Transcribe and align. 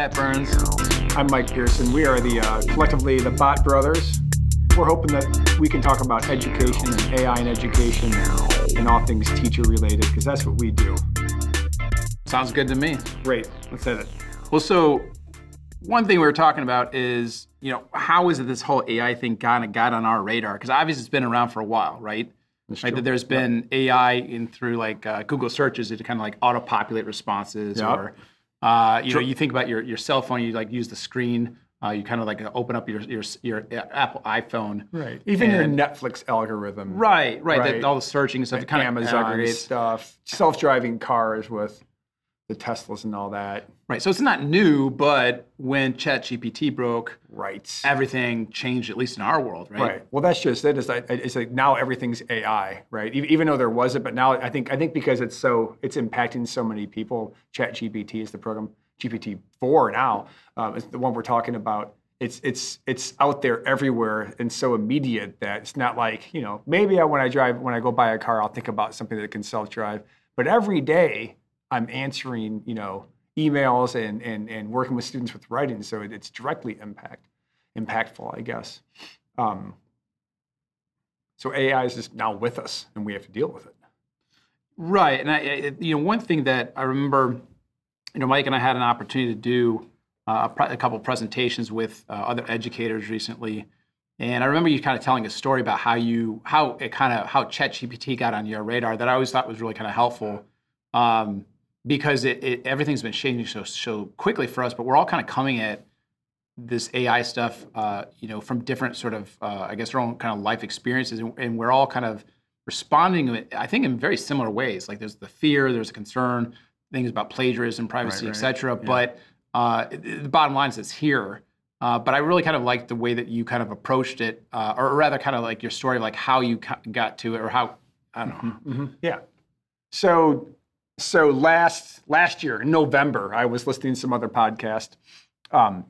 Pat 0.00 0.14
Burns. 0.14 1.14
I'm 1.14 1.26
Mike 1.26 1.52
Pearson. 1.52 1.92
We 1.92 2.06
are 2.06 2.20
the 2.20 2.40
uh, 2.40 2.62
collectively 2.72 3.20
the 3.20 3.30
Bot 3.30 3.62
Brothers. 3.62 4.18
We're 4.74 4.86
hoping 4.86 5.08
that 5.08 5.58
we 5.60 5.68
can 5.68 5.82
talk 5.82 6.00
about 6.00 6.26
education 6.30 6.88
and 6.90 7.20
AI 7.20 7.34
and 7.34 7.46
education 7.46 8.10
and 8.78 8.88
all 8.88 9.04
things 9.04 9.30
teacher 9.38 9.60
related 9.60 10.06
because 10.06 10.24
that's 10.24 10.46
what 10.46 10.56
we 10.58 10.70
do. 10.70 10.96
Sounds 12.24 12.50
good 12.50 12.66
to 12.68 12.76
me. 12.76 12.96
Great. 13.24 13.50
Let's 13.70 13.84
hit 13.84 13.98
it. 13.98 14.06
Well, 14.50 14.62
so 14.62 15.02
one 15.80 16.06
thing 16.06 16.18
we 16.18 16.24
were 16.24 16.32
talking 16.32 16.62
about 16.62 16.94
is, 16.94 17.48
you 17.60 17.70
know, 17.70 17.82
how 17.92 18.30
is 18.30 18.38
it 18.38 18.44
this 18.44 18.62
whole 18.62 18.82
AI 18.88 19.14
thing 19.14 19.36
kind 19.36 19.64
of 19.64 19.72
got 19.72 19.92
on 19.92 20.06
our 20.06 20.22
radar? 20.22 20.54
Because 20.54 20.70
obviously 20.70 21.00
it's 21.00 21.10
been 21.10 21.24
around 21.24 21.50
for 21.50 21.60
a 21.60 21.64
while, 21.66 21.98
right? 22.00 22.32
That's 22.70 22.82
right, 22.82 22.88
true. 22.88 22.96
that 22.96 23.02
there's 23.02 23.24
been 23.24 23.68
AI 23.70 24.12
in 24.12 24.48
through 24.48 24.78
like 24.78 25.04
uh, 25.04 25.24
Google 25.24 25.50
searches 25.50 25.88
to 25.88 25.98
kind 26.02 26.18
of 26.18 26.22
like 26.22 26.38
auto-populate 26.40 27.04
responses, 27.04 27.80
Yep. 27.80 27.98
or 27.98 28.14
uh, 28.62 29.00
you 29.04 29.14
know, 29.14 29.20
you 29.20 29.34
think 29.34 29.50
about 29.52 29.68
your, 29.68 29.80
your 29.82 29.96
cell 29.96 30.20
phone, 30.22 30.42
you 30.42 30.52
like 30.52 30.70
use 30.70 30.88
the 30.88 30.96
screen, 30.96 31.56
uh, 31.82 31.90
you 31.90 32.02
kind 32.02 32.20
of 32.20 32.26
like 32.26 32.42
open 32.54 32.76
up 32.76 32.88
your 32.88 33.00
your 33.02 33.22
your 33.42 33.66
Apple 33.72 34.20
iPhone, 34.26 34.86
Right. 34.92 35.22
Even 35.26 35.50
And- 35.50 35.76
your 35.78 35.86
Netflix 35.88 36.24
algorithm. 36.28 36.94
right, 36.94 37.42
right, 37.42 37.58
Right. 37.60 37.72
That, 37.80 37.84
all 37.84 37.94
the 37.94 38.02
searching 38.02 38.42
and 38.42 38.48
stuff, 38.48 38.66
kind 38.66 38.82
of 38.82 38.86
Amazon 38.86 39.24
aggregates. 39.24 39.58
stuff, 39.60 40.16
self-driving 40.24 40.98
cars 40.98 41.48
with 41.48 41.82
the 42.50 42.56
Teslas 42.56 43.04
and 43.04 43.14
all 43.14 43.30
that. 43.30 43.68
Right, 43.88 44.02
so 44.02 44.10
it's 44.10 44.20
not 44.20 44.42
new, 44.42 44.90
but 44.90 45.46
when 45.56 45.94
ChatGPT 45.94 46.74
broke, 46.74 47.18
Right. 47.28 47.80
everything 47.84 48.50
changed, 48.50 48.90
at 48.90 48.96
least 48.96 49.16
in 49.16 49.22
our 49.22 49.40
world, 49.40 49.68
right? 49.70 49.80
Right. 49.80 50.06
Well, 50.10 50.20
that's 50.20 50.40
just 50.40 50.64
it. 50.64 50.76
It's 50.76 50.88
like, 50.88 51.06
it's 51.08 51.36
like 51.36 51.52
now 51.52 51.76
everything's 51.76 52.22
AI, 52.28 52.82
right? 52.90 53.14
Even 53.14 53.46
though 53.46 53.56
there 53.56 53.70
was 53.70 53.94
it, 53.94 54.02
but 54.02 54.14
now 54.14 54.32
I 54.32 54.50
think 54.50 54.72
I 54.72 54.76
think 54.76 54.92
because 54.92 55.20
it's 55.20 55.36
so 55.36 55.76
it's 55.80 55.96
impacting 55.96 56.46
so 56.46 56.64
many 56.64 56.86
people. 56.86 57.34
ChatGPT 57.54 58.16
is 58.20 58.30
the 58.30 58.38
program. 58.38 58.68
GPT 59.00 59.38
four 59.60 59.90
now 59.90 60.26
um, 60.58 60.76
is 60.76 60.84
the 60.84 60.98
one 60.98 61.14
we're 61.14 61.22
talking 61.22 61.54
about. 61.54 61.94
It's 62.18 62.38
it's 62.44 62.80
it's 62.86 63.14
out 63.18 63.40
there 63.40 63.66
everywhere 63.66 64.34
and 64.38 64.52
so 64.52 64.74
immediate 64.74 65.40
that 65.40 65.62
it's 65.62 65.74
not 65.74 65.96
like 65.96 66.34
you 66.34 66.42
know 66.42 66.60
maybe 66.66 67.00
I, 67.00 67.04
when 67.04 67.22
I 67.22 67.28
drive 67.28 67.60
when 67.60 67.72
I 67.72 67.80
go 67.80 67.92
buy 67.92 68.12
a 68.12 68.18
car 68.18 68.42
I'll 68.42 68.48
think 68.52 68.68
about 68.68 68.94
something 68.94 69.16
that 69.18 69.30
can 69.30 69.42
self 69.42 69.70
drive, 69.70 70.02
but 70.36 70.46
every 70.46 70.82
day 70.82 71.36
I'm 71.70 71.88
answering 71.90 72.62
you 72.66 72.74
know 72.74 73.06
emails 73.38 73.94
and 73.94 74.22
and 74.22 74.48
and 74.50 74.70
working 74.70 74.94
with 74.96 75.04
students 75.04 75.32
with 75.32 75.48
writing, 75.50 75.82
so 75.82 76.02
it, 76.02 76.12
it's 76.12 76.30
directly 76.30 76.78
impact 76.80 77.26
impactful, 77.78 78.36
I 78.36 78.40
guess. 78.40 78.80
Um, 79.38 79.74
so 81.36 81.54
AI 81.54 81.84
is 81.84 81.94
just 81.94 82.14
now 82.14 82.32
with 82.32 82.58
us, 82.58 82.86
and 82.94 83.04
we 83.06 83.12
have 83.14 83.22
to 83.24 83.32
deal 83.32 83.48
with 83.48 83.66
it. 83.66 83.74
Right, 84.76 85.20
and 85.20 85.30
I, 85.30 85.36
I- 85.38 85.72
you 85.78 85.96
know, 85.96 86.02
one 86.02 86.20
thing 86.20 86.44
that 86.44 86.72
I 86.76 86.82
remember, 86.82 87.40
you 88.14 88.20
know, 88.20 88.26
Mike 88.26 88.46
and 88.46 88.54
I 88.54 88.58
had 88.58 88.76
an 88.76 88.82
opportunity 88.82 89.34
to 89.34 89.40
do 89.40 89.88
uh, 90.26 90.42
a, 90.44 90.48
pre- 90.48 90.66
a 90.66 90.76
couple 90.76 90.98
of 90.98 91.04
presentations 91.04 91.70
with 91.72 92.04
uh, 92.08 92.12
other 92.12 92.44
educators 92.48 93.08
recently, 93.08 93.66
and 94.18 94.42
I 94.44 94.48
remember 94.48 94.68
you 94.68 94.80
kind 94.82 94.98
of 94.98 95.04
telling 95.04 95.24
a 95.24 95.30
story 95.30 95.60
about 95.62 95.78
how 95.78 95.94
you, 95.94 96.40
how 96.44 96.76
it 96.80 96.92
kind 96.92 97.12
of, 97.12 97.26
how 97.26 97.44
ChatGPT 97.44 98.18
got 98.18 98.34
on 98.34 98.44
your 98.44 98.62
radar 98.62 98.96
that 98.96 99.08
I 99.08 99.14
always 99.14 99.30
thought 99.30 99.48
was 99.48 99.60
really 99.60 99.74
kind 99.74 99.86
of 99.88 99.94
helpful, 99.94 100.44
um, 100.92 101.46
because 101.86 102.24
it, 102.24 102.42
it 102.44 102.66
everything's 102.66 103.02
been 103.02 103.12
changing 103.12 103.46
so 103.46 103.62
so 103.64 104.06
quickly 104.16 104.46
for 104.46 104.62
us, 104.64 104.74
but 104.74 104.84
we're 104.84 104.96
all 104.96 105.06
kind 105.06 105.20
of 105.22 105.26
coming 105.26 105.60
at 105.60 105.86
this 106.56 106.90
AI 106.94 107.22
stuff, 107.22 107.66
uh, 107.74 108.04
you 108.18 108.28
know, 108.28 108.40
from 108.40 108.62
different 108.64 108.96
sort 108.96 109.14
of, 109.14 109.36
uh, 109.40 109.66
I 109.70 109.74
guess, 109.74 109.94
our 109.94 110.00
own 110.00 110.16
kind 110.16 110.36
of 110.36 110.42
life 110.42 110.62
experiences, 110.62 111.20
and, 111.20 111.32
and 111.38 111.56
we're 111.58 111.72
all 111.72 111.86
kind 111.86 112.04
of 112.04 112.24
responding, 112.66 113.46
I 113.56 113.66
think, 113.66 113.84
in 113.84 113.98
very 113.98 114.16
similar 114.16 114.50
ways. 114.50 114.88
Like 114.88 114.98
there's 114.98 115.16
the 115.16 115.28
fear, 115.28 115.72
there's 115.72 115.90
a 115.90 115.92
concern, 115.92 116.54
things 116.92 117.08
about 117.08 117.30
plagiarism, 117.30 117.88
privacy, 117.88 118.26
right. 118.26 118.36
et 118.36 118.38
cetera. 118.38 118.76
But 118.76 119.18
uh, 119.54 119.86
the 119.90 120.28
bottom 120.28 120.54
line 120.54 120.70
is 120.70 120.78
it's 120.78 120.90
here. 120.90 121.42
Uh, 121.80 121.98
but 121.98 122.12
I 122.12 122.18
really 122.18 122.42
kind 122.42 122.56
of 122.56 122.62
liked 122.62 122.88
the 122.88 122.94
way 122.94 123.14
that 123.14 123.28
you 123.28 123.42
kind 123.42 123.62
of 123.62 123.70
approached 123.70 124.20
it, 124.20 124.44
uh, 124.52 124.74
or 124.76 124.94
rather, 124.94 125.16
kind 125.18 125.34
of 125.34 125.42
like 125.42 125.62
your 125.62 125.70
story, 125.70 125.98
like 125.98 126.14
how 126.14 126.42
you 126.42 126.60
got 126.92 127.16
to 127.18 127.34
it, 127.36 127.40
or 127.40 127.48
how 127.48 127.76
I 128.12 128.26
don't 128.26 128.66
know. 128.66 128.88
Yeah. 129.00 129.20
So, 129.90 130.46
so 131.00 131.30
last 131.30 132.00
last 132.08 132.42
year 132.42 132.62
in 132.62 132.70
November, 132.70 133.34
I 133.34 133.46
was 133.46 133.66
listening 133.66 133.94
to 133.94 134.00
some 134.00 134.12
other 134.12 134.28
podcast, 134.28 134.90
um, 135.50 135.86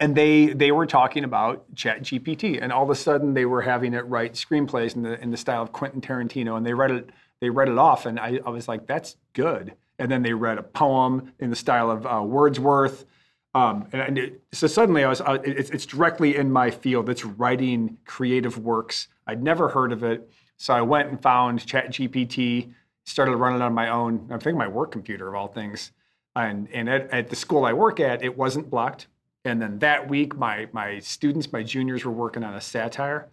and 0.00 0.14
they 0.14 0.46
they 0.46 0.72
were 0.72 0.86
talking 0.86 1.24
about 1.24 1.74
Chat 1.74 2.02
GPT, 2.02 2.58
and 2.60 2.72
all 2.72 2.84
of 2.84 2.90
a 2.90 2.94
sudden 2.94 3.34
they 3.34 3.44
were 3.44 3.62
having 3.62 3.94
it 3.94 4.06
write 4.06 4.34
screenplays 4.34 4.96
in 4.96 5.02
the 5.02 5.20
in 5.20 5.30
the 5.30 5.36
style 5.36 5.62
of 5.62 5.72
Quentin 5.72 6.00
Tarantino, 6.00 6.56
and 6.56 6.64
they 6.64 6.74
read 6.74 6.90
it 6.90 7.10
they 7.40 7.50
read 7.50 7.68
it 7.68 7.78
off, 7.78 8.06
and 8.06 8.18
I, 8.18 8.40
I 8.44 8.50
was 8.50 8.68
like, 8.68 8.86
that's 8.86 9.16
good. 9.32 9.74
And 9.98 10.10
then 10.10 10.22
they 10.22 10.32
read 10.32 10.58
a 10.58 10.62
poem 10.62 11.32
in 11.38 11.50
the 11.50 11.56
style 11.56 11.90
of 11.90 12.06
uh, 12.06 12.22
Wordsworth. 12.24 13.04
Um, 13.54 13.88
and 13.92 14.02
and 14.02 14.18
it, 14.18 14.42
so 14.52 14.66
suddenly 14.66 15.04
I 15.04 15.08
was, 15.08 15.20
uh, 15.20 15.38
it's, 15.44 15.70
it's 15.70 15.86
directly 15.86 16.36
in 16.36 16.52
my 16.52 16.70
field. 16.70 17.08
It's 17.08 17.24
writing 17.24 17.98
creative 18.04 18.58
works. 18.58 19.08
I'd 19.26 19.42
never 19.42 19.68
heard 19.68 19.92
of 19.92 20.04
it. 20.04 20.30
So 20.56 20.74
I 20.74 20.82
went 20.82 21.08
and 21.08 21.20
found 21.20 21.60
ChatGPT, 21.60 22.72
started 23.08 23.36
running 23.36 23.62
on 23.62 23.72
my 23.72 23.88
own, 23.88 24.28
I 24.30 24.38
think 24.38 24.56
my 24.56 24.68
work 24.68 24.92
computer 24.92 25.28
of 25.28 25.34
all 25.34 25.48
things. 25.48 25.92
And, 26.36 26.68
and 26.72 26.88
at, 26.88 27.10
at 27.10 27.30
the 27.30 27.36
school 27.36 27.64
I 27.64 27.72
work 27.72 28.00
at, 28.00 28.22
it 28.22 28.36
wasn't 28.36 28.70
blocked. 28.70 29.08
And 29.44 29.60
then 29.60 29.78
that 29.78 30.08
week, 30.08 30.36
my, 30.36 30.68
my 30.72 30.98
students, 30.98 31.52
my 31.52 31.62
juniors 31.62 32.04
were 32.04 32.12
working 32.12 32.44
on 32.44 32.54
a 32.54 32.60
satire. 32.60 33.28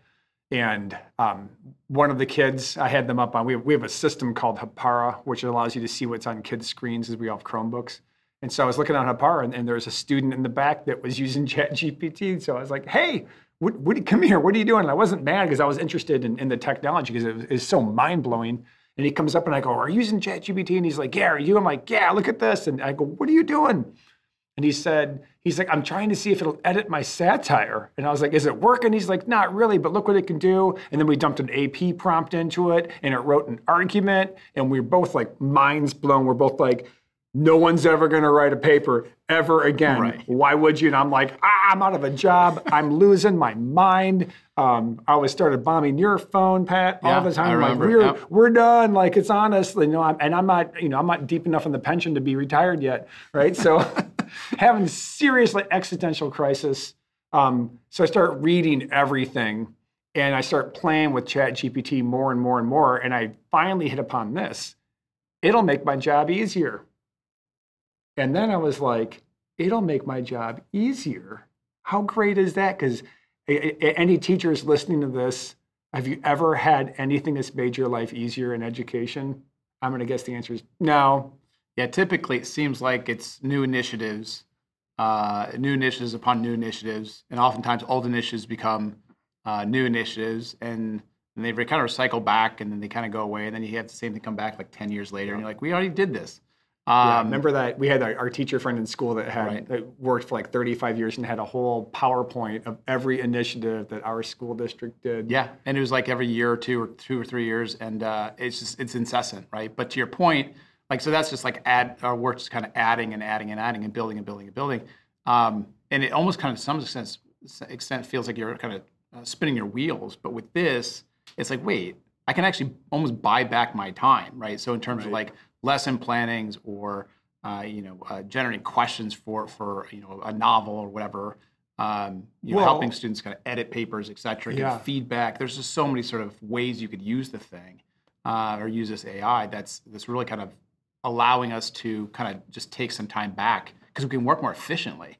And 0.52 0.97
um, 1.19 1.50
one 1.88 2.09
of 2.09 2.18
the 2.18 2.25
kids, 2.25 2.78
I 2.78 2.88
had 2.88 3.08
them 3.08 3.19
up 3.19 3.35
on, 3.35 3.46
we 3.46 3.53
have, 3.53 3.66
we 3.66 3.74
have 3.74 3.84
a 3.84 3.90
system 3.90 4.34
called 4.34 4.58
Hapara, 4.58 5.18
which 5.25 5.44
allows 5.44 5.75
you 5.75 5.81
to 5.81 5.88
see 5.88 6.06
what's 6.06 6.28
on 6.28 6.41
kids' 6.41 6.68
screens 6.68 7.09
as 7.09 7.18
we 7.18 7.30
all 7.30 7.38
have 7.38 7.46
Chromebooks. 7.46 8.00
And 8.41 8.52
so 8.52 8.64
I 8.64 8.68
was 8.68 8.78
looking 8.78 8.96
on 8.96 9.08
Hapara, 9.08 9.44
and, 9.44 9.56
and 9.56 9.68
there 9.68 9.75
was 9.75 9.88
a 9.88 9.91
student 9.91 10.34
in 10.34 10.44
the 10.44 10.50
back 10.50 10.85
that 10.85 11.02
was 11.02 11.19
using 11.19 11.46
ChatGPT. 11.47 12.41
So 12.41 12.56
I 12.56 12.59
was 12.59 12.69
like, 12.69 12.88
hey, 12.88 13.25
what, 13.59 13.75
what, 13.80 14.06
come 14.06 14.22
here, 14.22 14.40
what 14.40 14.53
are 14.53 14.58
you 14.58 14.66
doing? 14.66 14.81
And 14.81 14.91
I 14.91 14.94
wasn't 14.94 15.24
mad 15.24 15.46
because 15.46 15.59
I 15.59 15.66
was 15.66 15.78
interested 15.78 16.25
in, 16.25 16.38
in 16.40 16.47
the 16.47 16.58
technology 16.58 17.14
because 17.14 17.28
it 17.28 17.35
was, 17.35 17.46
it's 17.50 17.64
so 17.64 17.81
mind 17.81 18.24
blowing. 18.24 18.66
And 18.98 19.06
he 19.06 19.12
comes 19.12 19.36
up 19.36 19.46
and 19.46 19.56
I 19.56 19.62
go, 19.62 19.72
Are 19.72 19.90
you 19.90 19.98
using 19.98 20.20
ChatGPT? 20.20 20.78
And 20.78 20.86
he's 20.86 20.98
like, 20.98 21.16
Yeah, 21.16 21.32
are 21.32 21.40
you? 21.40 21.58
I'm 21.58 21.64
like, 21.64 21.90
Yeah, 21.90 22.12
look 22.12 22.28
at 22.28 22.40
this. 22.40 22.68
And 22.68 22.82
I 22.82 22.94
go, 22.94 23.06
What 23.06 23.30
are 23.30 23.34
you 23.34 23.44
doing? 23.44 23.86
And 24.58 24.64
he 24.64 24.72
said, 24.72 25.24
he's 25.44 25.60
like, 25.60 25.68
I'm 25.70 25.84
trying 25.84 26.10
to 26.10 26.16
see 26.16 26.32
if 26.32 26.40
it'll 26.40 26.60
edit 26.64 26.88
my 26.88 27.02
satire. 27.02 27.92
And 27.98 28.08
I 28.08 28.12
was 28.12 28.22
like, 28.22 28.34
is 28.34 28.46
it 28.46 28.56
working? 28.56 28.94
He's 28.94 29.10
like, 29.10 29.28
not 29.28 29.54
really, 29.54 29.78
but 29.78 29.92
look 29.92 30.08
what 30.08 30.16
it 30.16 30.28
can 30.28 30.40
do. 30.40 30.78
And 30.92 31.02
then 31.02 31.08
we 31.08 31.18
dumped 31.18 31.42
an 31.42 31.50
AP 31.50 31.98
prompt 31.98 32.34
into 32.34 32.72
it 32.72 32.90
and 33.04 33.14
it 33.14 33.20
wrote 33.20 33.50
an 33.50 33.60
argument. 33.68 34.34
And 34.56 34.72
we 34.72 34.80
are 34.80 34.84
both 34.84 35.14
like 35.14 35.40
minds 35.42 35.94
blown. 35.94 36.26
We're 36.26 36.36
both 36.36 36.60
like, 36.60 36.90
no 37.35 37.57
one's 37.57 37.85
ever 37.85 38.07
going 38.07 38.23
to 38.23 38.29
write 38.29 38.53
a 38.53 38.56
paper 38.56 39.07
ever 39.28 39.63
again. 39.63 40.00
Right. 40.00 40.23
Why 40.25 40.56
would 40.56 40.79
you? 40.79 40.88
And 40.88 40.96
I'm 40.96 41.12
like, 41.12 41.38
ah, 41.44 41.72
I'm 41.72 41.84
out 41.84 41.94
of 41.94 42.06
a 42.06 42.09
job. 42.09 42.63
I'm 42.68 42.94
losing 42.94 43.38
my 43.38 43.53
mind. 43.56 44.31
Um, 44.56 45.01
I 45.06 45.12
always 45.12 45.34
started 45.34 45.62
bombing 45.62 45.97
your 45.97 46.18
phone, 46.18 46.66
Pat, 46.66 47.01
Yeah, 47.03 47.18
all 47.18 47.23
the 47.25 47.34
time. 47.34 47.62
I 47.62 47.72
like, 47.72 47.78
we're, 47.78 48.01
yep. 48.01 48.19
we're 48.29 48.50
done. 48.51 48.94
Like 48.94 49.18
it's 49.18 49.29
honest, 49.29 49.75
you 49.75 49.88
know. 49.88 50.01
I'm, 50.01 50.16
and 50.22 50.34
I'm 50.34 50.46
not, 50.46 50.81
you 50.81 50.88
know, 50.88 50.97
I'm 50.97 51.07
not 51.07 51.28
deep 51.28 51.46
enough 51.46 51.66
in 51.66 51.73
the 51.73 51.79
pension 51.79 52.16
to 52.16 52.22
be 52.22 52.38
retired 52.38 52.81
yet, 52.81 53.09
right? 53.34 53.53
So, 53.53 53.79
having 54.57 54.84
a 54.84 54.88
seriously 54.88 55.63
existential 55.72 56.31
crisis. 56.31 56.94
Um, 57.34 57.79
so 57.90 58.06
I 58.06 58.07
start 58.07 58.41
reading 58.41 58.90
everything, 58.94 59.75
and 60.13 60.34
I 60.34 60.40
start 60.40 60.73
playing 60.73 61.12
with 61.12 61.25
Chat 61.25 61.56
GPT 61.56 62.02
more 62.02 62.31
and 62.31 62.40
more 62.40 62.59
and 62.59 62.67
more, 62.67 62.96
and 62.96 63.13
I 63.13 63.31
finally 63.52 63.90
hit 63.90 64.00
upon 64.00 64.34
this. 64.34 64.78
It'll 65.41 65.63
make 65.63 65.84
my 65.84 65.97
job 65.97 66.29
easier. 66.29 66.84
And 68.18 68.36
then 68.36 68.50
I 68.50 68.58
was 68.58 68.80
like, 68.80 69.22
it'll 69.58 69.81
make 69.81 70.06
my 70.06 70.22
job 70.22 70.62
easier. 70.74 71.48
How 71.84 72.02
great 72.02 72.38
is 72.38 72.53
that? 72.53 72.80
Because 72.80 73.03
any 73.48 74.18
teachers 74.18 74.64
listening 74.64 75.02
to 75.02 75.08
this, 75.08 75.56
have 75.94 76.08
you 76.08 76.20
ever 76.24 76.56
had 76.56 76.94
anything 76.98 77.36
that's 77.36 77.53
made 77.53 77.78
your 77.78 77.88
life 77.88 78.14
easier 78.14 78.53
in 78.53 78.64
education? 78.64 79.44
I'm 79.81 79.92
going 79.92 80.00
to 80.00 80.06
guess 80.06 80.24
the 80.24 80.34
answer 80.34 80.53
is 80.53 80.64
no. 80.80 81.34
Yeah, 81.78 81.88
typically 81.88 82.38
it 82.38 82.47
seems 82.47 82.82
like 82.82 83.09
it's 83.09 83.44
new 83.44 83.64
initiatives, 83.64 84.46
uh, 84.97 85.47
new 85.58 85.73
initiatives 85.73 86.14
upon 86.14 86.41
new 86.41 86.53
initiatives, 86.53 87.26
and 87.29 87.40
oftentimes 87.40 87.84
old 87.88 88.06
initiatives 88.06 88.46
become 88.46 88.96
uh, 89.46 89.66
new 89.66 89.85
initiatives, 89.85 90.56
and, 90.62 91.02
and 91.35 91.46
they 91.46 91.52
kind 91.52 91.82
of 91.82 91.90
recycle 91.90 92.23
back, 92.23 92.62
and 92.62 92.72
then 92.72 92.79
they 92.79 92.88
kind 92.88 93.06
of 93.06 93.12
go 93.12 93.22
away, 93.22 93.46
and 93.46 93.56
then 93.56 93.62
you 93.62 93.76
have 93.78 93.88
the 93.88 93.94
same 93.94 94.14
thing 94.14 94.22
come 94.22 94.35
back 94.35 94.58
like 94.58 94.72
ten 94.72 94.91
years 94.91 95.12
later, 95.12 95.34
and 95.34 95.41
you're 95.41 95.50
like, 95.50 95.62
we 95.62 95.72
already 95.72 95.90
did 95.90 96.14
this. 96.14 96.41
Yeah, 96.87 97.20
Um, 97.20 97.28
remember 97.28 97.52
that 97.53 97.79
we 97.79 97.87
had 97.87 98.03
our, 98.03 98.16
our 98.16 98.29
teacher 98.29 98.59
friend 98.59 98.78
in 98.78 98.85
school 98.85 99.16
that 99.16 99.28
had 99.28 99.46
Right. 99.47 99.67
that 99.70 99.99
worked 99.99 100.28
for 100.29 100.35
like 100.35 100.52
35 100.52 100.97
years 100.99 101.17
and 101.17 101.26
had 101.26 101.40
a 101.40 101.46
whole 101.46 101.90
PowerPoint 101.91 102.66
of 102.67 102.78
every 102.87 103.20
initiative 103.22 103.90
that 103.90 104.03
our 104.03 104.22
school 104.22 104.53
district 104.53 105.02
did. 105.02 105.32
Yeah, 105.32 105.49
and 105.66 105.78
it 105.78 105.79
was 105.79 105.91
like 105.91 106.09
every 106.09 106.28
year 106.28 106.52
or 106.52 106.58
two 106.58 106.82
or 106.84 106.87
two 106.87 107.20
or 107.20 107.26
three 107.26 107.46
years, 107.46 107.76
and 107.76 108.03
uh, 108.03 108.32
it's 108.37 108.59
just 108.59 108.79
it's 108.79 108.93
incessant, 108.93 109.47
right? 109.52 109.76
But 109.76 109.90
to 109.91 109.97
your 109.97 110.08
point, 110.08 110.53
like 110.91 111.02
so 111.02 111.09
that's 111.09 111.32
just 111.32 111.43
like 111.43 111.61
add 111.66 111.97
our 112.03 112.16
work 112.16 112.37
just 112.37 112.52
kind 112.52 112.66
of 112.66 112.72
adding 112.76 113.14
and 113.16 113.23
adding 113.23 113.49
and 113.49 113.59
adding 113.59 113.84
and 113.84 113.91
building 113.91 114.17
and 114.17 114.26
building 114.26 114.46
and 114.47 114.55
building, 114.55 114.81
um, 115.26 115.66
and 115.90 116.03
it 116.03 116.11
almost 116.11 116.38
kind 116.38 116.52
of 116.52 116.58
to 116.59 116.64
some 116.64 116.79
extent 116.79 117.17
extent 117.70 118.05
feels 118.05 118.28
like 118.28 118.38
you're 118.38 118.55
kind 118.58 118.76
of 118.76 118.81
uh, 119.16 119.23
spinning 119.23 119.55
your 119.55 119.66
wheels. 119.66 120.16
But 120.16 120.34
with 120.34 120.53
this, 120.53 121.03
it's 121.35 121.49
like 121.49 121.66
wait, 121.66 121.96
I 122.28 122.34
can 122.34 122.46
actually 122.46 122.73
almost 122.91 123.20
buy 123.23 123.43
back 123.43 123.73
my 123.73 123.90
time, 123.90 124.34
right? 124.35 124.59
So 124.59 124.76
in 124.76 124.79
terms 124.81 125.03
of 125.08 125.11
like 125.11 125.31
lesson 125.66 125.97
plannings 125.97 126.58
or 126.64 127.08
uh, 127.44 127.62
you 127.62 127.84
know, 127.84 128.00
uh, 128.09 128.23
generating 128.23 128.64
questions 128.64 129.14
for 129.14 129.47
for 129.47 129.88
you 129.91 130.02
know 130.02 130.22
a 130.23 130.32
novel 130.34 130.73
or 130.73 130.88
whatever. 130.88 131.38
Um, 131.78 132.23
you 132.41 132.52
know, 132.52 132.58
Well- 132.58 132.66
helping 132.66 132.91
students 132.91 133.22
kind 133.22 133.35
of 133.35 133.41
edit 133.46 133.70
papers, 133.70 134.09
et 134.09 134.17
cetera, 134.17 134.53
give 134.53 134.62
Yeah. 134.62 134.78
feedback. 134.79 135.38
There's 135.38 135.58
just 135.58 135.72
so 135.72 135.85
many 135.88 136.02
sort 136.02 136.22
of 136.22 136.32
ways 136.41 136.82
you 136.82 136.88
could 136.88 137.02
use 137.02 137.29
the 137.29 137.38
thing 137.38 137.82
uh, 138.23 138.58
or 138.62 138.67
use 138.67 138.90
this 138.90 139.06
AI. 139.06 139.46
That's 139.47 139.79
that's 139.91 140.08
really 140.08 140.26
kind 140.26 140.41
of 140.41 140.53
allowing 141.03 141.52
us 141.52 141.70
to 141.70 142.08
kind 142.08 142.34
of 142.35 142.50
just 142.50 142.72
take 142.72 142.91
some 142.91 143.06
time 143.08 143.32
back 143.32 143.73
because 143.90 144.06
we 144.06 144.09
can 144.09 144.23
work 144.26 144.41
more 144.41 144.52
efficiently. 144.52 145.17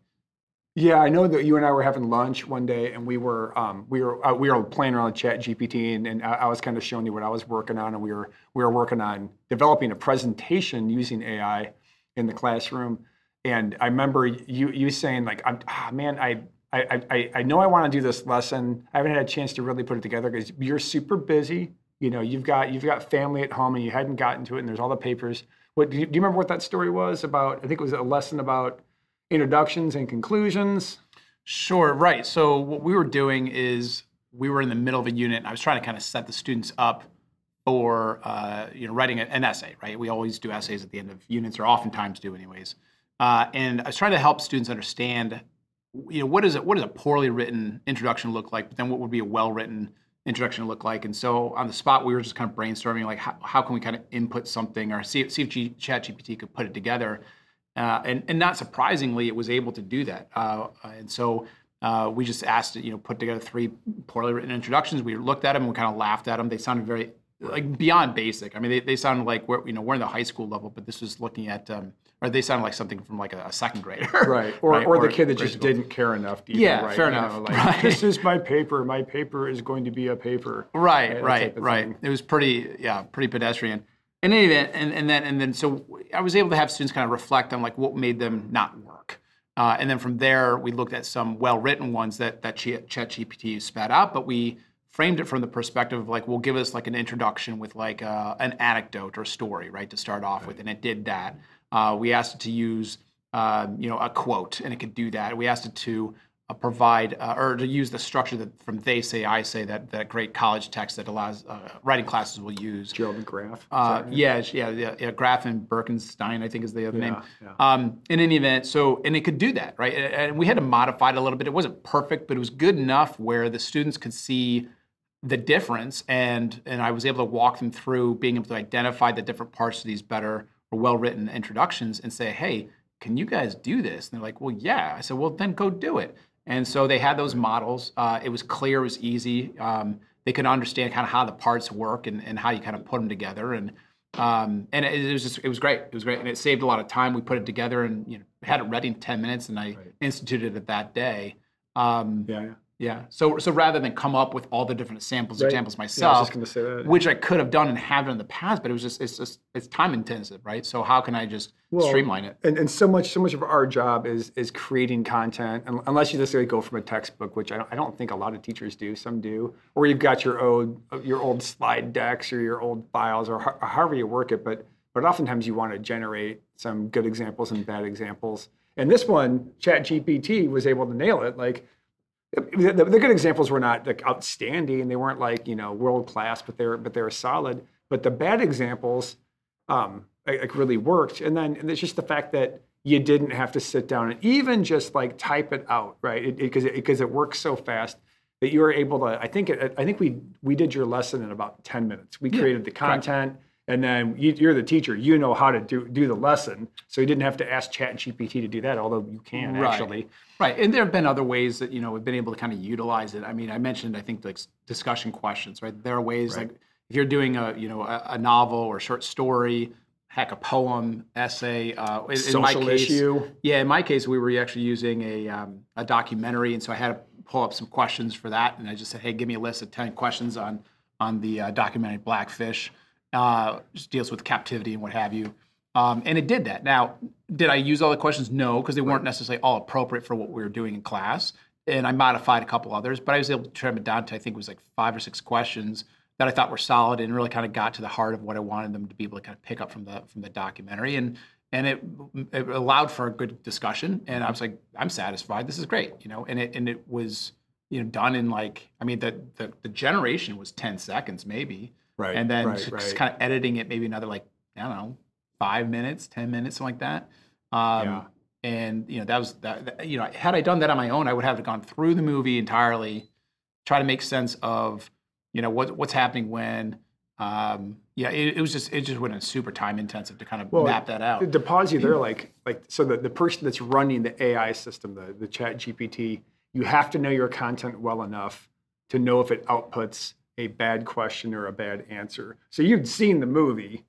Yeah, 0.77 1.00
I 1.00 1.07
know 1.07 1.25
that 1.25 1.45
you 1.45 1.56
and 1.56 1.66
I 1.66 1.72
were 1.72 1.83
having 1.83 2.10
lunch 2.10 2.45
one 2.45 2.66
day, 2.66 2.92
and 2.92 3.06
we 3.06 3.16
were 3.16 3.57
um, 3.57 3.86
we 3.89 4.01
were 4.01 4.25
uh, 4.25 4.33
we 4.33 4.51
were 4.51 4.62
playing 4.62 4.94
around 4.94 5.06
with 5.06 5.16
Chat 5.16 5.39
GPT, 5.39 5.95
and, 5.95 6.06
and 6.06 6.22
I, 6.22 6.33
I 6.33 6.45
was 6.48 6.60
kind 6.60 6.75
of 6.75 6.83
showing 6.83 7.06
you 7.06 7.13
what 7.13 7.24
I 7.24 7.30
was 7.30 7.48
working 7.48 7.77
on, 7.77 7.94
and 7.94 8.04
we 8.04 8.12
were 8.12 8.31
we 8.54 8.63
were 8.63 8.72
working 8.72 9.00
on 9.00 9.30
developing 9.50 9.92
a 9.92 9.95
presentation 9.95 10.89
using 10.89 11.22
AI 11.24 11.72
in 12.18 12.27
the 12.27 12.33
classroom. 12.33 13.00
And 13.45 13.77
I 13.80 13.86
remember 13.86 14.25
you 14.27 14.69
you 14.69 14.89
saying 14.89 15.24
like, 15.24 15.42
I'm, 15.45 15.60
ah, 15.68 15.89
man, 15.94 16.19
I. 16.19 16.42
I, 16.74 17.04
I, 17.10 17.31
I 17.36 17.44
know 17.44 17.60
I 17.60 17.68
want 17.68 17.89
to 17.89 17.98
do 17.98 18.01
this 18.06 18.25
lesson. 18.25 18.86
I 18.94 18.98
haven't 18.98 19.13
had 19.13 19.21
a 19.21 19.25
chance 19.30 19.54
to 19.54 19.62
really 19.62 19.83
put 19.83 19.98
it 19.98 20.01
together 20.01 20.30
because 20.30 20.51
you're 20.60 20.78
super 20.78 21.16
busy. 21.16 21.71
You 22.01 22.10
know, 22.10 22.19
you've 22.19 22.44
got 22.44 22.74
you've 22.74 22.83
got 22.83 23.10
family 23.10 23.44
at 23.44 23.54
home 23.54 23.75
and 23.75 23.83
you 23.86 23.92
hadn't 23.92 24.18
gotten 24.18 24.44
to 24.45 24.57
it, 24.57 24.60
and 24.60 24.68
there's 24.68 24.81
all 24.81 24.89
the 24.89 24.98
papers. 24.98 25.44
What 25.75 25.89
do 25.89 25.98
you, 25.98 26.06
do 26.06 26.18
you 26.18 26.21
remember 26.21 26.36
what 26.36 26.50
that 26.50 26.62
story 26.62 26.89
was 26.89 27.24
about? 27.24 27.60
I 27.63 27.68
think 27.68 27.80
it 27.80 27.81
was 27.81 27.94
a 27.94 28.01
lesson 28.01 28.42
about 28.42 28.81
introductions 29.30 29.95
and 29.95 30.07
conclusions. 30.07 31.00
Sure, 31.44 31.94
right. 31.94 32.25
So 32.25 32.60
what 32.60 32.81
we 32.81 32.94
were 32.94 33.04
doing 33.04 33.48
is 33.48 34.04
we 34.31 34.50
were 34.50 34.62
in 34.62 34.69
the 34.69 34.75
middle 34.75 35.00
of 35.00 35.07
a 35.07 35.12
unit. 35.12 35.38
And 35.38 35.48
I 35.48 35.51
was 35.51 35.62
trying 35.62 35.80
to 35.80 35.86
kind 35.86 35.98
of 35.98 36.04
set 36.04 36.27
the 36.27 36.33
students 36.33 36.74
up 36.77 37.04
for 37.66 38.19
uh, 38.24 38.68
you 38.74 38.88
know 38.88 38.94
writing 38.94 39.19
an 39.19 39.44
essay. 39.44 39.75
Right. 39.81 39.98
We 39.98 40.10
always 40.10 40.39
do 40.39 40.51
essays 40.51 40.83
at 40.83 40.92
the 40.92 41.00
end 41.00 41.12
of 41.12 41.24
units, 41.27 41.60
or 41.60 41.66
oftentimes 41.66 42.19
do, 42.19 42.36
anyways. 42.36 42.75
Uh, 43.19 43.48
and 43.54 43.81
I 43.81 43.88
was 43.88 43.95
trying 43.95 44.12
to 44.12 44.19
help 44.19 44.42
students 44.42 44.69
understand, 44.69 45.42
you 46.10 46.19
know, 46.19 46.25
what 46.25 46.44
is 46.44 46.56
it? 46.56 46.66
What 46.66 46.75
does 46.75 46.83
a 46.83 46.89
poorly 46.89 47.30
written 47.30 47.81
introduction 47.88 48.31
look 48.31 48.51
like? 48.51 48.69
But 48.69 48.78
then 48.78 48.89
what 48.89 49.00
would 49.00 49.12
be 49.12 49.19
a 49.19 49.25
well 49.25 49.51
written 49.51 49.92
introduction 50.25 50.68
look 50.68 50.83
like? 50.83 51.06
And 51.06 51.16
so 51.16 51.54
on 51.56 51.68
the 51.68 51.74
spot, 51.74 52.06
we 52.06 52.13
were 52.13 52.21
just 52.21 52.36
kind 52.36 52.50
of 52.50 52.56
brainstorming, 52.56 53.06
like 53.06 53.19
how, 53.19 53.36
how 53.42 53.62
can 53.62 53.74
we 53.74 53.80
kind 53.80 53.95
of 53.95 54.01
input 54.12 54.48
something 54.48 54.92
or 54.92 55.04
see, 55.04 55.30
see 55.30 55.44
if 55.44 55.50
G, 55.50 55.75
ChatGPT 55.80 56.38
could 56.38 56.54
put 56.54 56.66
it 56.66 56.74
together. 56.74 57.21
Uh, 57.75 58.01
and, 58.06 58.24
and 58.27 58.39
not 58.39 58.57
surprisingly, 58.57 59.27
it 59.27 59.36
was 59.36 59.50
able 59.50 59.72
to 59.74 59.81
do 59.81 60.06
that. 60.06 60.30
Uh, 60.36 60.68
and 60.83 61.12
so 61.12 61.45
uh, 61.81 62.10
we 62.13 62.24
just 62.24 62.44
asked 62.44 62.75
it, 62.77 62.83
you 62.86 62.92
know, 62.92 62.98
put 62.98 63.19
together 63.19 63.39
three 63.39 63.69
poorly 64.07 64.33
written 64.33 64.51
introductions. 64.51 65.04
We 65.04 65.18
looked 65.18 65.45
at 65.45 65.54
them 65.54 65.63
and 65.63 65.72
we 65.72 65.75
kind 65.75 65.89
of 65.89 65.98
laughed 65.98 66.27
at 66.27 66.38
them. 66.38 66.48
They 66.50 66.57
sounded 66.57 66.86
very 66.86 67.12
like 67.42 67.77
beyond 67.77 68.16
basic. 68.16 68.56
I 68.56 68.60
mean, 68.60 68.72
they, 68.72 68.80
they 68.80 68.95
sounded 68.95 69.25
like 69.25 69.48
we're 69.48 69.66
you 69.68 69.74
know 69.74 69.81
we're 69.81 69.95
in 69.95 70.00
the 70.00 70.07
high 70.07 70.24
school 70.24 70.48
level, 70.48 70.69
but 70.69 70.86
this 70.86 71.01
was 71.01 71.19
looking 71.19 71.50
at 71.50 71.69
um, 71.69 71.92
or 72.22 72.30
they 72.30 72.42
sounded 72.42 72.63
like 72.63 72.74
something 72.74 73.00
from 73.00 73.19
like 73.19 73.33
a, 73.33 73.45
a 73.45 73.51
second 73.51 73.81
grader, 73.81 74.07
Right. 74.28 74.56
Or, 74.62 74.71
right? 74.71 74.88
or 74.88 75.00
the 75.00 75.10
kid 75.10 75.28
that 75.28 75.38
just 75.38 75.56
school. 75.56 75.68
didn't 75.68 75.89
care 75.89 76.16
enough 76.16 76.45
to 76.45 76.54
even 76.54 76.63
Yeah, 76.63 76.86
write, 76.86 76.95
fair 76.95 77.10
enough. 77.10 77.33
know, 77.33 77.42
like, 77.42 77.57
Right. 77.66 77.81
This 77.81 78.04
is 78.04 78.24
my 78.24 78.38
paper. 78.38 78.83
My 78.86 79.01
paper 79.04 79.50
is 79.50 79.62
going 79.62 79.83
to 79.86 79.92
be 79.92 80.07
a 80.07 80.16
paper. 80.16 80.68
Right, 80.74 81.16
that 81.16 81.24
right, 81.24 81.60
right. 81.60 81.95
It 82.01 82.10
was 82.10 82.21
pretty, 82.21 82.78
yeah, 82.80 83.04
pretty 83.04 83.28
pedestrian. 83.28 83.83
In 84.23 84.33
any 84.33 84.45
event, 84.45 84.71
and, 84.73 84.91
and 84.91 85.09
then 85.09 85.23
and 85.23 85.39
then 85.39 85.53
so 85.53 85.85
I 86.13 86.21
was 86.21 86.35
able 86.35 86.50
to 86.50 86.56
have 86.56 86.71
students 86.71 86.91
kind 86.91 87.06
of 87.06 87.12
reflect 87.12 87.53
on 87.53 87.62
like 87.62 87.77
what 87.77 87.95
made 87.95 88.17
them 88.17 88.50
not 88.51 88.79
work, 88.79 89.21
uh, 89.56 89.77
and 89.79 89.88
then 89.88 90.00
from 90.00 90.17
there 90.17 90.57
we 90.57 90.71
looked 90.71 90.94
at 90.94 91.06
some 91.06 91.38
well-written 91.38 91.94
ones 91.94 92.17
that 92.17 92.41
that 92.41 92.56
Ch- 92.56 92.81
ChatGPT 92.88 93.62
spat 93.62 93.91
out, 93.91 94.13
but 94.13 94.25
we 94.25 94.57
framed 94.89 95.19
it 95.19 95.25
from 95.25 95.41
the 95.41 95.47
perspective 95.47 96.00
of 96.00 96.07
like, 96.07 96.27
well, 96.27 96.39
give 96.39 96.56
us 96.56 96.73
like 96.73 96.88
an 96.88 96.95
introduction 96.95 97.59
with 97.59 97.75
like 97.75 98.01
uh, 98.01 98.35
an 98.39 98.53
anecdote 98.53 99.17
or 99.17 99.25
story, 99.25 99.69
right, 99.69 99.89
to 99.89 99.97
start 99.97 100.23
off 100.23 100.47
with, 100.47 100.59
and 100.59 100.69
it 100.69 100.81
did 100.81 101.06
that. 101.06 101.38
Uh, 101.71 101.95
we 102.00 102.13
asked 102.13 102.35
it 102.35 102.39
to 102.39 102.50
use, 102.50 102.97
um, 103.33 103.75
you 103.77 103.89
know, 103.89 103.97
a 104.00 104.09
quote, 104.09 104.61
and 104.61 104.73
it 104.73 104.79
could 104.79 104.95
do 104.95 105.11
that. 105.11 105.35
We 105.38 105.47
asked 105.47 105.65
it 105.65 105.75
to 105.75 106.15
uh, 106.47 106.53
provide 106.53 107.15
uh, 107.19 107.33
or 107.36 107.56
to 107.56 107.65
use 107.65 107.89
the 107.89 107.97
structure 107.97 108.38
that 108.38 108.63
from 108.63 108.77
they 108.80 109.01
say 109.01 109.25
I 109.25 109.42
say 109.42 109.65
that 109.65 109.89
that 109.89 110.09
great 110.09 110.33
college 110.33 110.69
text 110.69 110.95
that 110.97 111.07
allows 111.07 111.44
uh, 111.47 111.69
writing 111.83 112.06
classes 112.06 112.39
will 112.39 112.53
use. 112.53 112.92
Gerald 112.92 113.18
McGrath. 113.18 113.62
Uh, 113.71 114.03
yeah, 114.09 114.44
yeah, 114.53 114.69
yeah, 114.69 114.95
yeah. 115.00 115.12
Graff 115.12 115.45
and 115.45 115.68
Birkenstein, 115.68 116.44
I 116.44 116.47
think, 116.47 116.63
is 116.63 116.74
the 116.74 116.88
other 116.88 117.00
name. 117.00 117.18
yeah. 117.42 117.53
Um, 117.59 118.00
in 118.09 118.19
any 118.19 118.36
event, 118.36 118.68
so 118.68 119.01
and 119.03 119.15
it 119.15 119.21
could 119.21 119.39
do 119.39 119.53
that, 119.53 119.74
right? 119.77 119.94
And 119.94 120.13
and 120.13 120.38
we 120.38 120.45
had 120.45 120.57
to 120.57 120.62
modify 120.62 121.09
it 121.09 121.18
a 121.18 121.21
little 121.21 121.38
bit. 121.38 121.47
It 121.47 121.53
wasn't 121.53 121.81
perfect, 121.83 122.27
but 122.27 122.38
it 122.38 122.39
was 122.39 122.51
good 122.51 122.77
enough 122.77 123.19
where 123.19 123.50
the 123.50 123.59
students 123.59 123.97
could 123.97 124.13
see 124.13 124.68
the 125.24 125.38
difference, 125.38 126.03
and 126.07 126.62
and 126.68 126.80
I 126.80 126.92
was 126.92 127.07
able 127.07 127.25
to 127.25 127.31
walk 127.31 127.57
them 127.57 127.71
through 127.71 128.15
being 128.15 128.36
able 128.36 128.45
to 128.47 128.56
identify 128.56 129.12
the 129.12 129.24
different 129.24 129.51
parts 129.51 129.80
of 129.80 129.86
these 129.86 130.03
better 130.03 130.47
or 130.71 130.77
well-written 130.80 131.27
introductions, 131.27 132.00
and 132.00 132.13
say, 132.13 132.31
hey, 132.31 132.69
can 133.00 133.18
you 133.18 133.25
guys 133.25 133.56
do 133.56 133.81
this? 133.81 134.09
And 134.09 134.18
they're 134.18 134.24
like, 134.24 134.42
well, 134.42 134.56
yeah. 134.57 134.95
I 134.97 135.01
said, 135.01 135.18
well, 135.18 135.30
then 135.30 135.53
go 135.53 135.69
do 135.69 135.97
it. 135.97 136.15
And 136.47 136.68
so 136.68 136.88
they 136.88 137.00
had 137.00 137.18
those 137.18 137.36
models. 137.36 137.92
Uh, 137.97 138.19
it 138.24 138.30
was 138.30 138.44
clear, 138.44 138.80
it 138.80 138.83
was 138.83 139.00
easy. 139.00 139.57
Um, 139.59 140.00
they 140.25 140.33
could 140.33 140.45
understand 140.45 140.94
kind 140.94 141.06
of 141.06 141.12
how 141.12 141.25
the 141.25 141.31
parts 141.31 141.71
work 141.71 142.07
and, 142.07 142.24
and 142.24 142.38
how 142.38 142.50
you 142.51 142.59
kind 142.59 142.75
of 142.75 142.86
put 142.86 143.00
them 143.00 143.09
together. 143.09 143.53
And 143.53 143.71
um, 144.18 144.68
and 144.71 144.86
it, 144.86 144.94
it 144.94 145.12
was 145.12 145.24
just 145.24 145.39
it 145.44 145.50
was 145.50 145.59
great. 145.59 145.80
It 145.80 145.94
was 145.94 146.03
great, 146.03 146.19
and 146.19 146.27
it 146.27 146.38
saved 146.38 146.62
a 146.62 146.65
lot 146.65 146.80
of 146.80 146.88
time. 146.88 147.13
We 147.13 147.21
put 147.21 147.38
it 147.38 147.45
together 147.45 147.83
and 147.83 148.09
you 148.09 148.19
know 148.19 148.24
had 148.44 148.62
it 148.62 148.63
ready 148.63 148.88
in 148.88 148.95
ten 148.95 149.21
minutes, 149.21 149.50
and 149.50 149.59
I 149.59 149.75
instituted 150.00 150.56
it 150.56 150.68
that 150.68 150.94
day. 150.94 151.36
Um, 151.75 152.25
Yeah. 152.27 152.42
yeah. 152.42 152.53
Yeah. 152.77 153.04
So 153.10 153.38
so 153.38 153.51
rather 153.51 153.80
than 153.80 153.94
come 153.95 154.16
up 154.16 154.33
with 154.33 154.48
all 154.51 154.66
the 154.66 154.75
different 154.75 155.01
samples 155.01 155.42
Right. 155.42 155.48
examples 155.48 155.75
Yeah, 155.75 155.81
I 155.81 155.83
myself, 155.86 156.33
just 156.33 156.51
say 156.54 156.62
that. 156.62 156.86
which 156.86 157.07
I 157.07 157.13
could 157.13 157.39
have 157.39 157.50
done 157.50 157.69
and 157.69 157.77
have 157.77 158.07
it 158.07 158.12
in 158.12 158.18
the 158.18 158.24
past, 158.25 158.62
but 158.62 158.69
it 158.69 158.74
was 158.74 158.81
just 158.81 159.01
it's 159.01 159.18
just 159.18 159.39
it's 159.54 159.68
time 159.68 159.94
intensive, 159.94 160.42
right? 160.44 160.66
So 160.66 160.83
how 160.83 161.00
can 161.00 161.16
I 161.16 161.25
just 161.25 161.54
Well, 161.72 161.88
streamline 161.88 162.25
it? 162.25 162.38
and, 162.44 162.57
and 162.57 162.69
so 162.69 162.86
much 162.88 163.12
so 163.12 163.22
much 163.22 163.33
of 163.33 163.44
our 163.44 163.66
job 163.66 164.06
is 164.06 164.31
is 164.36 164.51
creating 164.51 165.06
content 165.06 165.63
unless 165.88 166.12
you 166.12 166.19
necessarily 166.19 166.48
go 166.48 166.60
from 166.60 166.77
a 166.77 166.81
textbook 166.81 167.36
which 167.38 167.51
I 167.54 167.57
don't, 167.57 167.69
I 167.72 167.75
don't 167.75 167.98
think 167.98 168.12
a 168.12 168.16
lot 168.16 168.36
of 168.36 168.42
teachers 168.42 168.75
do 168.75 168.95
some 168.95 169.21
do 169.21 169.54
or 169.75 169.86
you've 169.86 170.00
got 170.00 170.25
your 170.25 170.42
old 170.42 170.81
your 171.04 171.21
old 171.21 171.42
slide 171.44 171.94
decks 171.94 172.33
or 172.33 172.42
your 172.42 172.62
old 172.62 172.86
files 172.92 173.30
or, 173.30 173.39
ho- 173.39 173.56
or 173.62 173.68
however 173.68 173.95
you 173.95 174.06
work 174.07 174.31
it 174.33 174.44
but 174.44 174.66
but 174.94 175.04
oftentimes 175.06 175.48
you 175.48 175.54
want 175.54 175.71
to 175.74 175.80
generate 175.80 176.42
some 176.57 176.88
good 176.89 177.06
examples 177.06 177.51
and 177.51 177.66
bad 177.66 177.83
examples 177.86 178.50
and 178.78 178.92
this 178.92 179.06
one 179.07 179.50
chat 179.60 179.83
gpt 179.83 180.50
was 180.50 180.68
able 180.68 180.86
to 180.86 180.94
nail 180.94 181.24
it 181.24 181.38
like 181.38 181.68
the, 182.35 182.85
the, 182.85 182.99
good 182.99 183.11
examples 183.11 183.49
were 183.49 183.59
not 183.59 183.85
like 183.87 184.05
outstanding 184.05 184.87
they 184.87 184.95
weren't 184.95 185.19
like 185.19 185.47
you 185.47 185.55
know 185.55 185.71
world 185.71 186.07
class 186.07 186.41
but 186.41 186.57
they 186.57 186.65
were 186.65 186.77
but 186.77 186.93
they 186.93 187.01
were 187.01 187.11
solid 187.11 187.65
but 187.89 188.03
the 188.03 188.11
bad 188.11 188.41
examples 188.41 189.17
um, 189.67 190.05
like, 190.27 190.55
really 190.55 190.77
worked. 190.77 191.21
And 191.21 191.35
then 191.35 191.55
and 191.55 191.69
it's 191.69 191.81
just 191.81 191.95
the 191.95 192.01
fact 192.01 192.31
that 192.33 192.61
you 192.83 192.99
didn't 192.99 193.31
have 193.31 193.51
to 193.54 193.59
sit 193.59 193.87
down 193.87 194.11
and 194.11 194.23
even 194.23 194.63
just 194.63 194.94
like 194.94 195.18
type 195.18 195.54
it 195.54 195.65
out, 195.69 195.97
right? 196.01 196.35
Because 196.35 196.65
it, 196.65 196.75
because 196.75 197.01
it, 197.01 197.09
works 197.09 197.39
so 197.39 197.56
fast 197.56 197.97
that 198.42 198.51
you 198.51 198.59
were 198.59 198.71
able 198.71 198.99
to. 198.99 199.19
I 199.19 199.27
think 199.27 199.49
it, 199.49 199.73
I 199.77 199.85
think 199.85 199.99
we 199.99 200.19
we 200.44 200.56
did 200.56 200.73
your 200.73 200.85
lesson 200.85 201.23
in 201.23 201.31
about 201.31 201.63
ten 201.63 201.87
minutes. 201.87 202.21
We 202.21 202.30
created 202.30 202.63
the 202.63 202.71
content. 202.71 203.37
And 203.68 203.84
then 203.84 204.16
you, 204.18 204.31
you're 204.34 204.54
the 204.54 204.62
teacher. 204.62 204.95
You 204.95 205.18
know 205.18 205.34
how 205.34 205.50
to 205.50 205.60
do 205.60 205.88
do 205.88 206.07
the 206.07 206.14
lesson, 206.14 206.68
so 206.88 207.02
you 207.02 207.07
didn't 207.07 207.24
have 207.24 207.38
to 207.38 207.52
ask 207.52 207.72
Chat 207.72 207.95
GPT 207.95 208.34
to 208.34 208.48
do 208.48 208.62
that. 208.62 208.78
Although 208.78 209.06
you 209.10 209.19
can 209.19 209.56
Right. 209.56 209.72
actually. 209.72 210.07
Right, 210.40 210.60
and 210.60 210.72
there 210.72 210.84
have 210.84 210.92
been 210.92 211.07
other 211.07 211.24
ways 211.24 211.57
that 211.60 211.72
you 211.72 211.81
know 211.81 211.92
we've 211.92 212.04
been 212.04 212.16
able 212.16 212.31
to 212.34 212.40
kind 212.40 212.54
of 212.54 212.60
utilize 212.60 213.16
it. 213.16 213.24
I 213.24 213.34
mean, 213.34 213.50
I 213.50 213.57
mentioned 213.57 213.98
I 213.98 214.02
think 214.02 214.24
like 214.24 214.38
discussion 214.68 215.12
questions, 215.12 215.64
right? 215.64 215.74
There 215.84 215.95
are 215.95 216.02
ways 216.02 216.38
like 216.38 216.52
if 216.90 216.95
you're 216.95 217.06
doing 217.06 217.38
a 217.38 217.56
you 217.57 217.68
know 217.68 217.81
a, 217.81 218.04
a 218.10 218.18
novel 218.19 218.60
or 218.60 218.80
short 218.80 219.04
story, 219.04 219.72
heck, 220.07 220.31
a 220.31 220.36
poem, 220.36 221.06
essay. 221.16 221.74
Uh, 221.74 222.06
in, 222.06 222.18
in 222.18 222.42
my 222.42 222.54
Social 222.54 222.68
case, 222.68 222.84
issue. 222.84 223.31
Yeah, 223.42 223.62
in 223.62 223.68
my 223.68 223.81
case, 223.81 224.07
we 224.07 224.19
were 224.19 224.40
actually 224.40 224.62
using 224.62 225.02
a 225.02 225.28
um, 225.30 225.62
a 225.76 225.84
documentary, 225.84 226.54
and 226.54 226.62
so 226.62 226.72
I 226.72 226.76
had 226.76 226.90
to 226.90 227.00
pull 227.26 227.42
up 227.44 227.54
some 227.54 227.66
questions 227.68 228.14
for 228.14 228.30
that, 228.30 228.60
and 228.60 228.69
I 228.69 228.76
just 228.76 228.92
said, 228.92 229.02
hey, 229.02 229.12
give 229.12 229.28
me 229.28 229.34
a 229.34 229.40
list 229.40 229.64
of 229.64 229.72
ten 229.72 229.92
questions 229.94 230.38
on 230.38 230.60
on 231.00 231.19
the 231.19 231.42
uh, 231.42 231.52
documentary 231.52 231.98
Blackfish, 231.98 232.72
uh, 233.16 233.60
just 233.74 233.90
deals 233.90 234.12
with 234.12 234.24
captivity 234.24 234.74
and 234.74 234.81
what 234.81 234.92
have 234.92 235.14
you. 235.14 235.34
Um, 235.74 236.04
and 236.06 236.18
it 236.18 236.28
did 236.28 236.45
that. 236.45 236.64
Now, 236.64 236.95
did 237.36 237.50
I 237.50 237.56
use 237.56 237.81
all 237.81 237.90
the 237.90 237.98
questions? 237.98 238.30
No, 238.30 238.62
because 238.62 238.76
they 238.76 238.81
weren't 238.81 239.04
necessarily 239.04 239.42
all 239.42 239.57
appropriate 239.57 240.06
for 240.06 240.16
what 240.16 240.30
we 240.30 240.42
were 240.44 240.50
doing 240.50 240.76
in 240.76 240.81
class. 240.81 241.34
And 241.68 241.88
I 241.88 241.92
modified 241.92 242.44
a 242.44 242.45
couple 242.45 242.74
others, 242.74 243.00
but 243.00 243.16
I 243.16 243.18
was 243.18 243.31
able 243.31 243.44
to 243.44 243.50
trim 243.50 243.78
it 243.78 243.84
down 243.84 244.06
to 244.06 244.16
I 244.16 244.19
think 244.19 244.36
it 244.36 244.38
was 244.38 244.48
like 244.48 244.60
five 244.76 244.95
or 244.95 245.00
six 245.00 245.19
questions 245.19 245.86
that 246.18 246.28
I 246.28 246.31
thought 246.31 246.52
were 246.52 246.57
solid 246.57 247.00
and 247.00 247.14
really 247.14 247.30
kind 247.30 247.45
of 247.45 247.52
got 247.54 247.74
to 247.76 247.81
the 247.81 247.88
heart 247.88 248.14
of 248.14 248.24
what 248.24 248.38
I 248.38 248.40
wanted 248.40 248.74
them 248.74 248.88
to 248.88 248.95
be 248.95 249.04
able 249.04 249.18
to 249.18 249.24
kind 249.24 249.36
of 249.36 249.42
pick 249.42 249.60
up 249.60 249.72
from 249.72 249.84
the 249.86 250.04
from 250.07 250.22
the 250.22 250.30
documentary. 250.30 250.95
And 250.95 251.18
and 251.52 251.68
it, 251.68 251.84
it 252.34 252.50
allowed 252.50 252.92
for 252.92 253.07
a 253.07 253.12
good 253.12 253.42
discussion. 253.44 254.02
And 254.07 254.24
I 254.24 254.30
was 254.30 254.42
like, 254.42 254.57
I'm 254.78 254.90
satisfied. 254.90 255.48
This 255.48 255.57
is 255.57 255.66
great, 255.66 255.94
you 256.02 256.10
know. 256.10 256.26
And 256.26 256.40
it 256.40 256.56
and 256.56 256.69
it 256.69 256.88
was 256.88 257.34
you 257.69 257.84
know 257.84 257.90
done 257.90 258.16
in 258.16 258.30
like 258.30 258.69
I 258.80 258.86
mean 258.86 259.00
the 259.00 259.19
the, 259.36 259.52
the 259.62 259.69
generation 259.69 260.38
was 260.38 260.52
ten 260.52 260.78
seconds 260.78 261.26
maybe, 261.26 261.74
Right, 261.97 262.16
And 262.16 262.30
then 262.30 262.47
right, 262.47 262.57
just 262.57 262.71
right. 262.71 262.95
kind 262.95 263.14
of 263.14 263.21
editing 263.21 263.56
it 263.57 263.69
maybe 263.69 263.85
another 263.85 264.07
like 264.07 264.25
I 264.57 264.64
don't 264.64 264.75
know 264.75 264.97
five 265.40 265.69
minutes, 265.69 266.07
ten 266.07 266.31
minutes, 266.31 266.57
something 266.57 266.75
like 266.75 266.80
that. 266.80 267.09
Um, 267.57 267.87
Yeah. 267.87 268.04
And 268.44 268.85
you 268.87 268.99
know 268.99 269.06
that 269.06 269.18
was 269.18 269.33
that, 269.35 269.66
that- 269.66 269.87
You 269.87 269.97
know, 269.97 270.06
had 270.14 270.35
I 270.35 270.42
done 270.42 270.59
that 270.59 270.69
on 270.69 270.78
my 270.78 270.90
own, 270.90 271.07
I 271.07 271.14
would 271.14 271.25
have 271.25 271.42
gone 271.44 271.61
through 271.61 271.95
the 271.95 272.02
movie 272.04 272.37
entirely, 272.37 273.09
try 273.66 273.80
to 273.80 273.85
make 273.85 274.02
sense 274.02 274.35
of 274.42 274.92
you 275.33 275.42
know 275.42 275.49
what 275.49 275.75
what's 275.75 275.94
happening 275.94 276.30
when 276.30 276.78
um, 277.18 277.78
yeah, 277.95 278.09
it, 278.09 278.37
it, 278.37 278.42
was 278.42 278.52
just 278.52 278.73
it 278.73 278.81
just 278.81 278.99
went 278.99 279.21
super 279.23 279.52
time 279.52 279.80
intensive 279.80 280.18
to 280.18 280.25
kind 280.25 280.42
of 280.42 280.52
Well, 280.52 280.66
map 280.66 280.85
that 280.87 281.02
out. 281.02 281.31
To 281.31 281.40
pause 281.40 281.71
you 281.71 281.80
there, 281.80 281.95
like 282.09 282.33
like 282.45 282.64
so 282.68 282.83
the, 282.83 282.97
the 282.97 283.09
person 283.09 283.45
that's 283.45 283.61
running 283.61 284.04
the 284.04 284.21
AI 284.21 284.52
system, 284.52 284.95
the, 284.95 285.16
the 285.18 285.28
chat 285.28 285.57
GPT, 285.57 286.21
you 286.54 286.64
have 286.64 286.90
to 286.92 286.97
know 286.97 287.09
your 287.09 287.30
content 287.30 287.80
well 287.80 288.04
enough 288.04 288.49
to 288.90 288.99
know 288.99 289.21
if 289.21 289.31
it 289.31 289.45
outputs 289.47 290.14
a 290.37 290.47
bad 290.47 290.85
question 290.85 291.33
or 291.33 291.47
a 291.47 291.51
bad 291.51 291.85
answer. 291.89 292.37
So 292.49 292.61
you'd 292.61 292.87
seen 292.87 293.19
the 293.19 293.25
movie. 293.25 293.85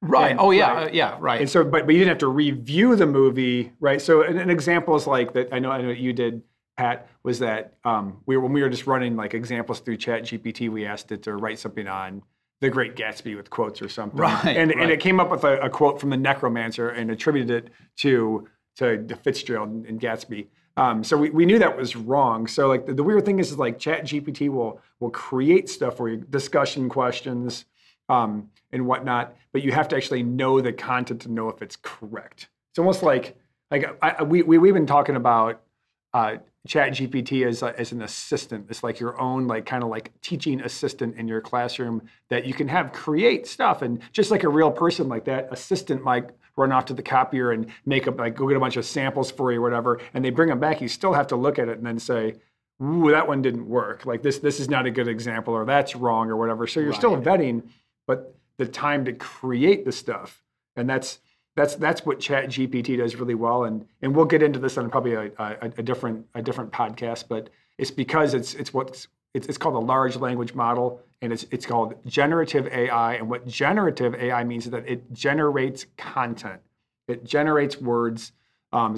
Right. 0.00 0.32
And- 0.32 0.40
oh 0.40 0.50
yeah. 0.50 0.72
right. 0.72 0.86
uh, 0.88 0.90
yeah. 0.92 1.16
Right. 1.18 1.40
And 1.40 1.50
so, 1.50 1.64
but, 1.64 1.86
but 1.86 1.92
you 1.92 1.98
didn't 1.98 2.10
have 2.10 2.18
to 2.18 2.28
review 2.28 2.94
the 2.96 3.06
movie, 3.06 3.72
right? 3.80 4.00
So, 4.00 4.22
an, 4.22 4.38
an 4.38 4.50
example 4.50 4.94
is 4.96 5.06
like 5.06 5.32
that. 5.32 5.48
I 5.52 5.58
know, 5.58 5.70
I 5.70 5.80
know 5.82 5.90
you 5.90 6.12
did, 6.12 6.42
Pat. 6.76 7.08
Was 7.24 7.40
that 7.40 7.74
um, 7.84 8.18
we 8.26 8.36
were 8.36 8.42
when 8.42 8.52
we 8.52 8.62
were 8.62 8.68
just 8.68 8.86
running 8.86 9.16
like 9.16 9.34
examples 9.34 9.80
through 9.80 9.96
Chat 9.96 10.22
GPT, 10.22 10.70
we 10.70 10.86
asked 10.86 11.10
it 11.10 11.22
to 11.24 11.34
write 11.34 11.58
something 11.58 11.88
on 11.88 12.22
The 12.60 12.70
Great 12.70 12.94
Gatsby 12.94 13.36
with 13.36 13.50
quotes 13.50 13.82
or 13.82 13.88
something, 13.88 14.20
Right, 14.20 14.56
And 14.56 14.70
and 14.70 14.90
it 14.90 15.00
came 15.00 15.18
up 15.18 15.30
with 15.30 15.42
a, 15.42 15.58
a 15.60 15.68
quote 15.70 16.00
from 16.00 16.10
the 16.10 16.16
Necromancer 16.16 16.90
and 16.90 17.10
attributed 17.10 17.64
it 17.64 17.72
to 17.98 18.46
to, 18.76 19.04
to 19.04 19.16
Fitzgerald 19.16 19.70
and, 19.70 19.86
and 19.86 20.00
Gatsby. 20.00 20.46
Um, 20.78 21.02
so 21.02 21.16
we, 21.16 21.30
we 21.30 21.44
knew 21.44 21.58
that 21.58 21.76
was 21.76 21.96
wrong. 21.96 22.46
So 22.46 22.68
like 22.68 22.86
the, 22.86 22.94
the 22.94 23.02
weird 23.02 23.24
thing 23.24 23.40
is, 23.40 23.50
is 23.50 23.58
like 23.58 23.78
Chat 23.78 24.04
GPT 24.04 24.48
will 24.48 24.80
will 25.00 25.10
create 25.10 25.68
stuff 25.68 25.96
for 25.96 26.08
you, 26.08 26.18
discussion 26.18 26.88
questions 26.88 27.64
um, 28.08 28.48
and 28.72 28.86
whatnot, 28.86 29.36
but 29.52 29.62
you 29.62 29.72
have 29.72 29.88
to 29.88 29.96
actually 29.96 30.22
know 30.22 30.60
the 30.60 30.72
content 30.72 31.20
to 31.22 31.30
know 31.32 31.48
if 31.48 31.62
it's 31.62 31.76
correct. 31.82 32.48
It's 32.70 32.78
almost 32.78 33.02
like 33.02 33.36
like 33.70 33.84
I, 34.02 34.10
I- 34.18 34.22
we, 34.22 34.42
we 34.42 34.58
we've 34.58 34.74
been 34.74 34.86
talking 34.86 35.16
about 35.16 35.60
uh, 36.14 36.36
Chat 36.68 36.92
GPT 36.92 37.46
as 37.46 37.62
a, 37.62 37.68
uh, 37.68 37.72
as 37.78 37.92
an 37.92 38.02
assistant. 38.02 38.66
It's 38.68 38.82
like 38.82 39.00
your 39.00 39.20
own 39.20 39.46
like 39.46 39.66
kind 39.66 39.82
of 39.82 39.88
like 39.88 40.12
teaching 40.20 40.60
assistant 40.60 41.16
in 41.16 41.26
your 41.26 41.40
classroom 41.40 42.02
that 42.28 42.46
you 42.46 42.54
can 42.54 42.68
have 42.68 42.92
create 42.92 43.46
stuff 43.46 43.82
and 43.82 44.00
just 44.12 44.30
like 44.30 44.44
a 44.44 44.48
real 44.48 44.70
person 44.70 45.08
like 45.08 45.24
that 45.24 45.48
assistant 45.50 46.04
might 46.04 46.30
run 46.56 46.70
off 46.70 46.84
to 46.86 46.94
the 46.94 47.02
copier 47.02 47.52
and 47.52 47.66
make 47.86 48.06
up 48.06 48.18
like 48.18 48.36
go 48.36 48.46
get 48.46 48.56
a 48.56 48.60
bunch 48.60 48.76
of 48.76 48.84
samples 48.84 49.30
for 49.30 49.50
you 49.50 49.58
or 49.58 49.62
whatever, 49.62 50.00
and 50.14 50.24
they 50.24 50.30
bring 50.30 50.48
them 50.48 50.60
back. 50.60 50.80
You 50.80 50.88
still 50.88 51.14
have 51.14 51.28
to 51.28 51.36
look 51.36 51.58
at 51.58 51.68
it 51.68 51.78
and 51.78 51.86
then 51.86 51.98
say. 51.98 52.36
Ooh, 52.80 53.10
that 53.10 53.26
one 53.26 53.42
didn't 53.42 53.68
work. 53.68 54.06
Like 54.06 54.22
this, 54.22 54.38
this 54.38 54.60
is 54.60 54.70
not 54.70 54.86
a 54.86 54.92
good 54.92 55.08
example, 55.08 55.52
or 55.52 55.64
that's 55.64 55.96
wrong, 55.96 56.30
or 56.30 56.36
whatever. 56.36 56.68
So 56.68 56.78
you're 56.78 56.92
still 56.92 57.16
vetting, 57.20 57.64
but 58.06 58.36
the 58.56 58.66
time 58.66 59.04
to 59.06 59.12
create 59.12 59.84
the 59.84 59.90
stuff, 59.90 60.44
and 60.76 60.88
that's 60.88 61.18
that's 61.58 61.74
that's 61.74 62.06
what 62.06 62.20
Chat 62.20 62.48
GPT 62.48 62.98
does 62.98 63.16
really 63.16 63.34
well. 63.34 63.64
And 63.64 63.84
and 64.02 64.14
we'll 64.14 64.26
get 64.26 64.42
into 64.42 64.58
this 64.58 64.78
on 64.78 64.88
probably 64.90 65.14
a, 65.14 65.30
a, 65.38 65.72
a 65.78 65.82
different 65.82 66.24
a 66.34 66.42
different 66.42 66.70
podcast, 66.70 67.24
but 67.28 67.50
it's 67.78 67.90
because 67.90 68.32
it's 68.32 68.54
it's 68.54 68.72
what's 68.72 69.08
it's, 69.34 69.48
it's 69.48 69.58
called 69.58 69.74
a 69.74 69.78
large 69.78 70.16
language 70.16 70.54
model, 70.54 71.00
and 71.20 71.32
it's 71.32 71.44
it's 71.50 71.66
called 71.66 71.94
generative 72.06 72.68
AI. 72.68 73.14
And 73.14 73.28
what 73.28 73.46
generative 73.46 74.14
AI 74.14 74.44
means 74.44 74.66
is 74.66 74.70
that 74.70 74.88
it 74.88 75.12
generates 75.12 75.86
content, 75.96 76.60
it 77.08 77.24
generates 77.24 77.80
words. 77.80 78.32
Um, 78.72 78.96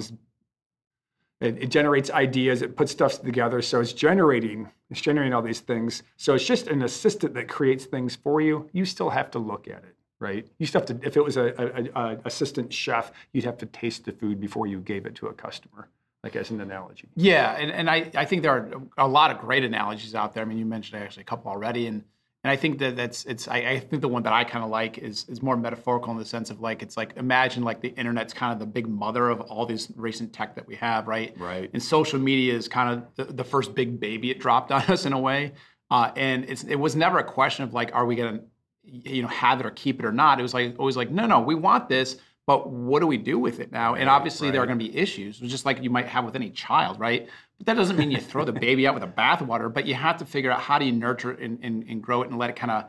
it, 1.39 1.63
it 1.63 1.67
generates 1.71 2.11
ideas. 2.11 2.61
It 2.61 2.77
puts 2.77 2.91
stuff 2.91 3.23
together. 3.23 3.63
So 3.63 3.79
it's 3.79 3.93
generating, 3.93 4.69
it's 4.91 5.01
generating 5.01 5.33
all 5.33 5.41
these 5.41 5.61
things. 5.61 6.03
So 6.17 6.35
it's 6.35 6.45
just 6.45 6.67
an 6.67 6.83
assistant 6.83 7.33
that 7.33 7.47
creates 7.47 7.85
things 7.85 8.15
for 8.15 8.41
you. 8.41 8.69
You 8.73 8.85
still 8.85 9.09
have 9.09 9.31
to 9.31 9.39
look 9.39 9.67
at 9.67 9.83
it, 9.83 9.95
right? 10.21 10.47
You 10.59 10.65
still 10.65 10.81
have 10.81 10.87
to. 10.87 11.05
If 11.05 11.17
it 11.17 11.23
was 11.23 11.35
a, 11.35 11.53
a, 11.57 11.99
a 11.99 12.17
assistant 12.25 12.71
chef, 12.71 13.11
you'd 13.33 13.43
have 13.43 13.57
to 13.57 13.65
taste 13.65 14.05
the 14.05 14.11
food 14.11 14.39
before 14.39 14.67
you 14.67 14.79
gave 14.79 15.05
it 15.05 15.15
to 15.15 15.27
a 15.27 15.33
customer, 15.33 15.89
like 16.23 16.35
as 16.35 16.51
an 16.51 16.61
analogy. 16.61 17.09
Yeah, 17.15 17.57
and, 17.57 17.71
and 17.71 17.89
I, 17.89 18.09
I 18.15 18.25
think 18.25 18.43
there 18.43 18.51
are 18.51 18.81
a 18.97 19.07
lot 19.07 19.31
of 19.31 19.39
great 19.39 19.63
analogies 19.63 20.15
out 20.15 20.33
there. 20.33 20.43
I 20.43 20.45
mean, 20.45 20.57
you 20.57 20.65
mentioned 20.65 21.01
actually 21.01 21.21
a 21.21 21.25
couple 21.25 21.51
already, 21.51 21.87
and 21.87 22.03
and 22.43 22.51
I 22.51 22.55
think 22.55 22.79
that 22.79 22.95
that's 22.95 23.25
it's 23.25 23.47
I, 23.47 23.57
I 23.57 23.79
think 23.79 24.01
the 24.01 24.07
one 24.07 24.23
that 24.23 24.33
I 24.33 24.43
kind 24.43 24.63
of 24.63 24.71
like 24.71 24.97
is 24.97 25.25
is 25.27 25.41
more 25.41 25.57
metaphorical 25.57 26.11
in 26.11 26.17
the 26.17 26.25
sense 26.25 26.49
of 26.49 26.59
like 26.59 26.81
it's 26.81 26.97
like 26.97 27.13
imagine 27.17 27.63
like 27.63 27.81
the 27.81 27.89
internet's 27.89 28.33
kind 28.33 28.53
of 28.53 28.59
the 28.59 28.65
big 28.65 28.87
mother 28.87 29.29
of 29.29 29.41
all 29.41 29.65
these 29.65 29.91
recent 29.95 30.33
tech 30.33 30.55
that 30.55 30.67
we 30.67 30.75
have, 30.75 31.07
right? 31.07 31.37
Right. 31.37 31.69
And 31.73 31.81
social 31.81 32.19
media 32.19 32.55
is 32.55 32.67
kind 32.67 32.93
of 32.93 33.27
the, 33.27 33.33
the 33.33 33.43
first 33.43 33.75
big 33.75 33.99
baby 33.99 34.31
it 34.31 34.39
dropped 34.39 34.71
on 34.71 34.81
us 34.87 35.05
in 35.05 35.13
a 35.13 35.19
way, 35.19 35.53
uh, 35.91 36.11
and 36.15 36.45
it's 36.45 36.63
it 36.63 36.77
was 36.77 36.95
never 36.95 37.19
a 37.19 37.23
question 37.23 37.63
of 37.63 37.73
like 37.73 37.93
are 37.93 38.05
we 38.05 38.15
gonna 38.15 38.41
you 38.83 39.21
know 39.21 39.27
have 39.27 39.59
it 39.59 39.65
or 39.65 39.71
keep 39.71 39.99
it 39.99 40.05
or 40.05 40.11
not. 40.11 40.39
It 40.39 40.43
was 40.43 40.53
like 40.53 40.75
always 40.79 40.97
like 40.97 41.11
no 41.11 41.25
no 41.25 41.39
we 41.41 41.55
want 41.55 41.89
this. 41.89 42.17
But 42.47 42.69
what 42.69 43.01
do 43.01 43.07
we 43.07 43.17
do 43.17 43.37
with 43.37 43.59
it 43.59 43.71
now? 43.71 43.93
And 43.93 44.09
obviously, 44.09 44.49
there 44.49 44.61
are 44.63 44.65
going 44.65 44.77
to 44.77 44.83
be 44.83 44.97
issues, 44.97 45.37
just 45.37 45.63
like 45.63 45.81
you 45.83 45.91
might 45.91 46.07
have 46.07 46.25
with 46.25 46.35
any 46.35 46.49
child, 46.49 46.99
right? 46.99 47.29
But 47.59 47.67
that 47.67 47.75
doesn't 47.75 47.95
mean 47.97 48.09
you 48.09 48.17
throw 48.17 48.43
the 48.43 48.51
baby 48.51 48.87
out 48.87 48.95
with 48.95 49.03
the 49.03 49.09
bathwater. 49.09 49.71
But 49.71 49.85
you 49.85 49.93
have 49.93 50.17
to 50.17 50.25
figure 50.25 50.51
out 50.51 50.59
how 50.59 50.79
do 50.79 50.85
you 50.85 50.91
nurture 50.91 51.31
and, 51.31 51.59
and, 51.61 51.85
and 51.87 52.01
grow 52.01 52.23
it 52.23 52.29
and 52.29 52.39
let 52.39 52.49
it 52.49 52.55
kind 52.55 52.71
of 52.71 52.85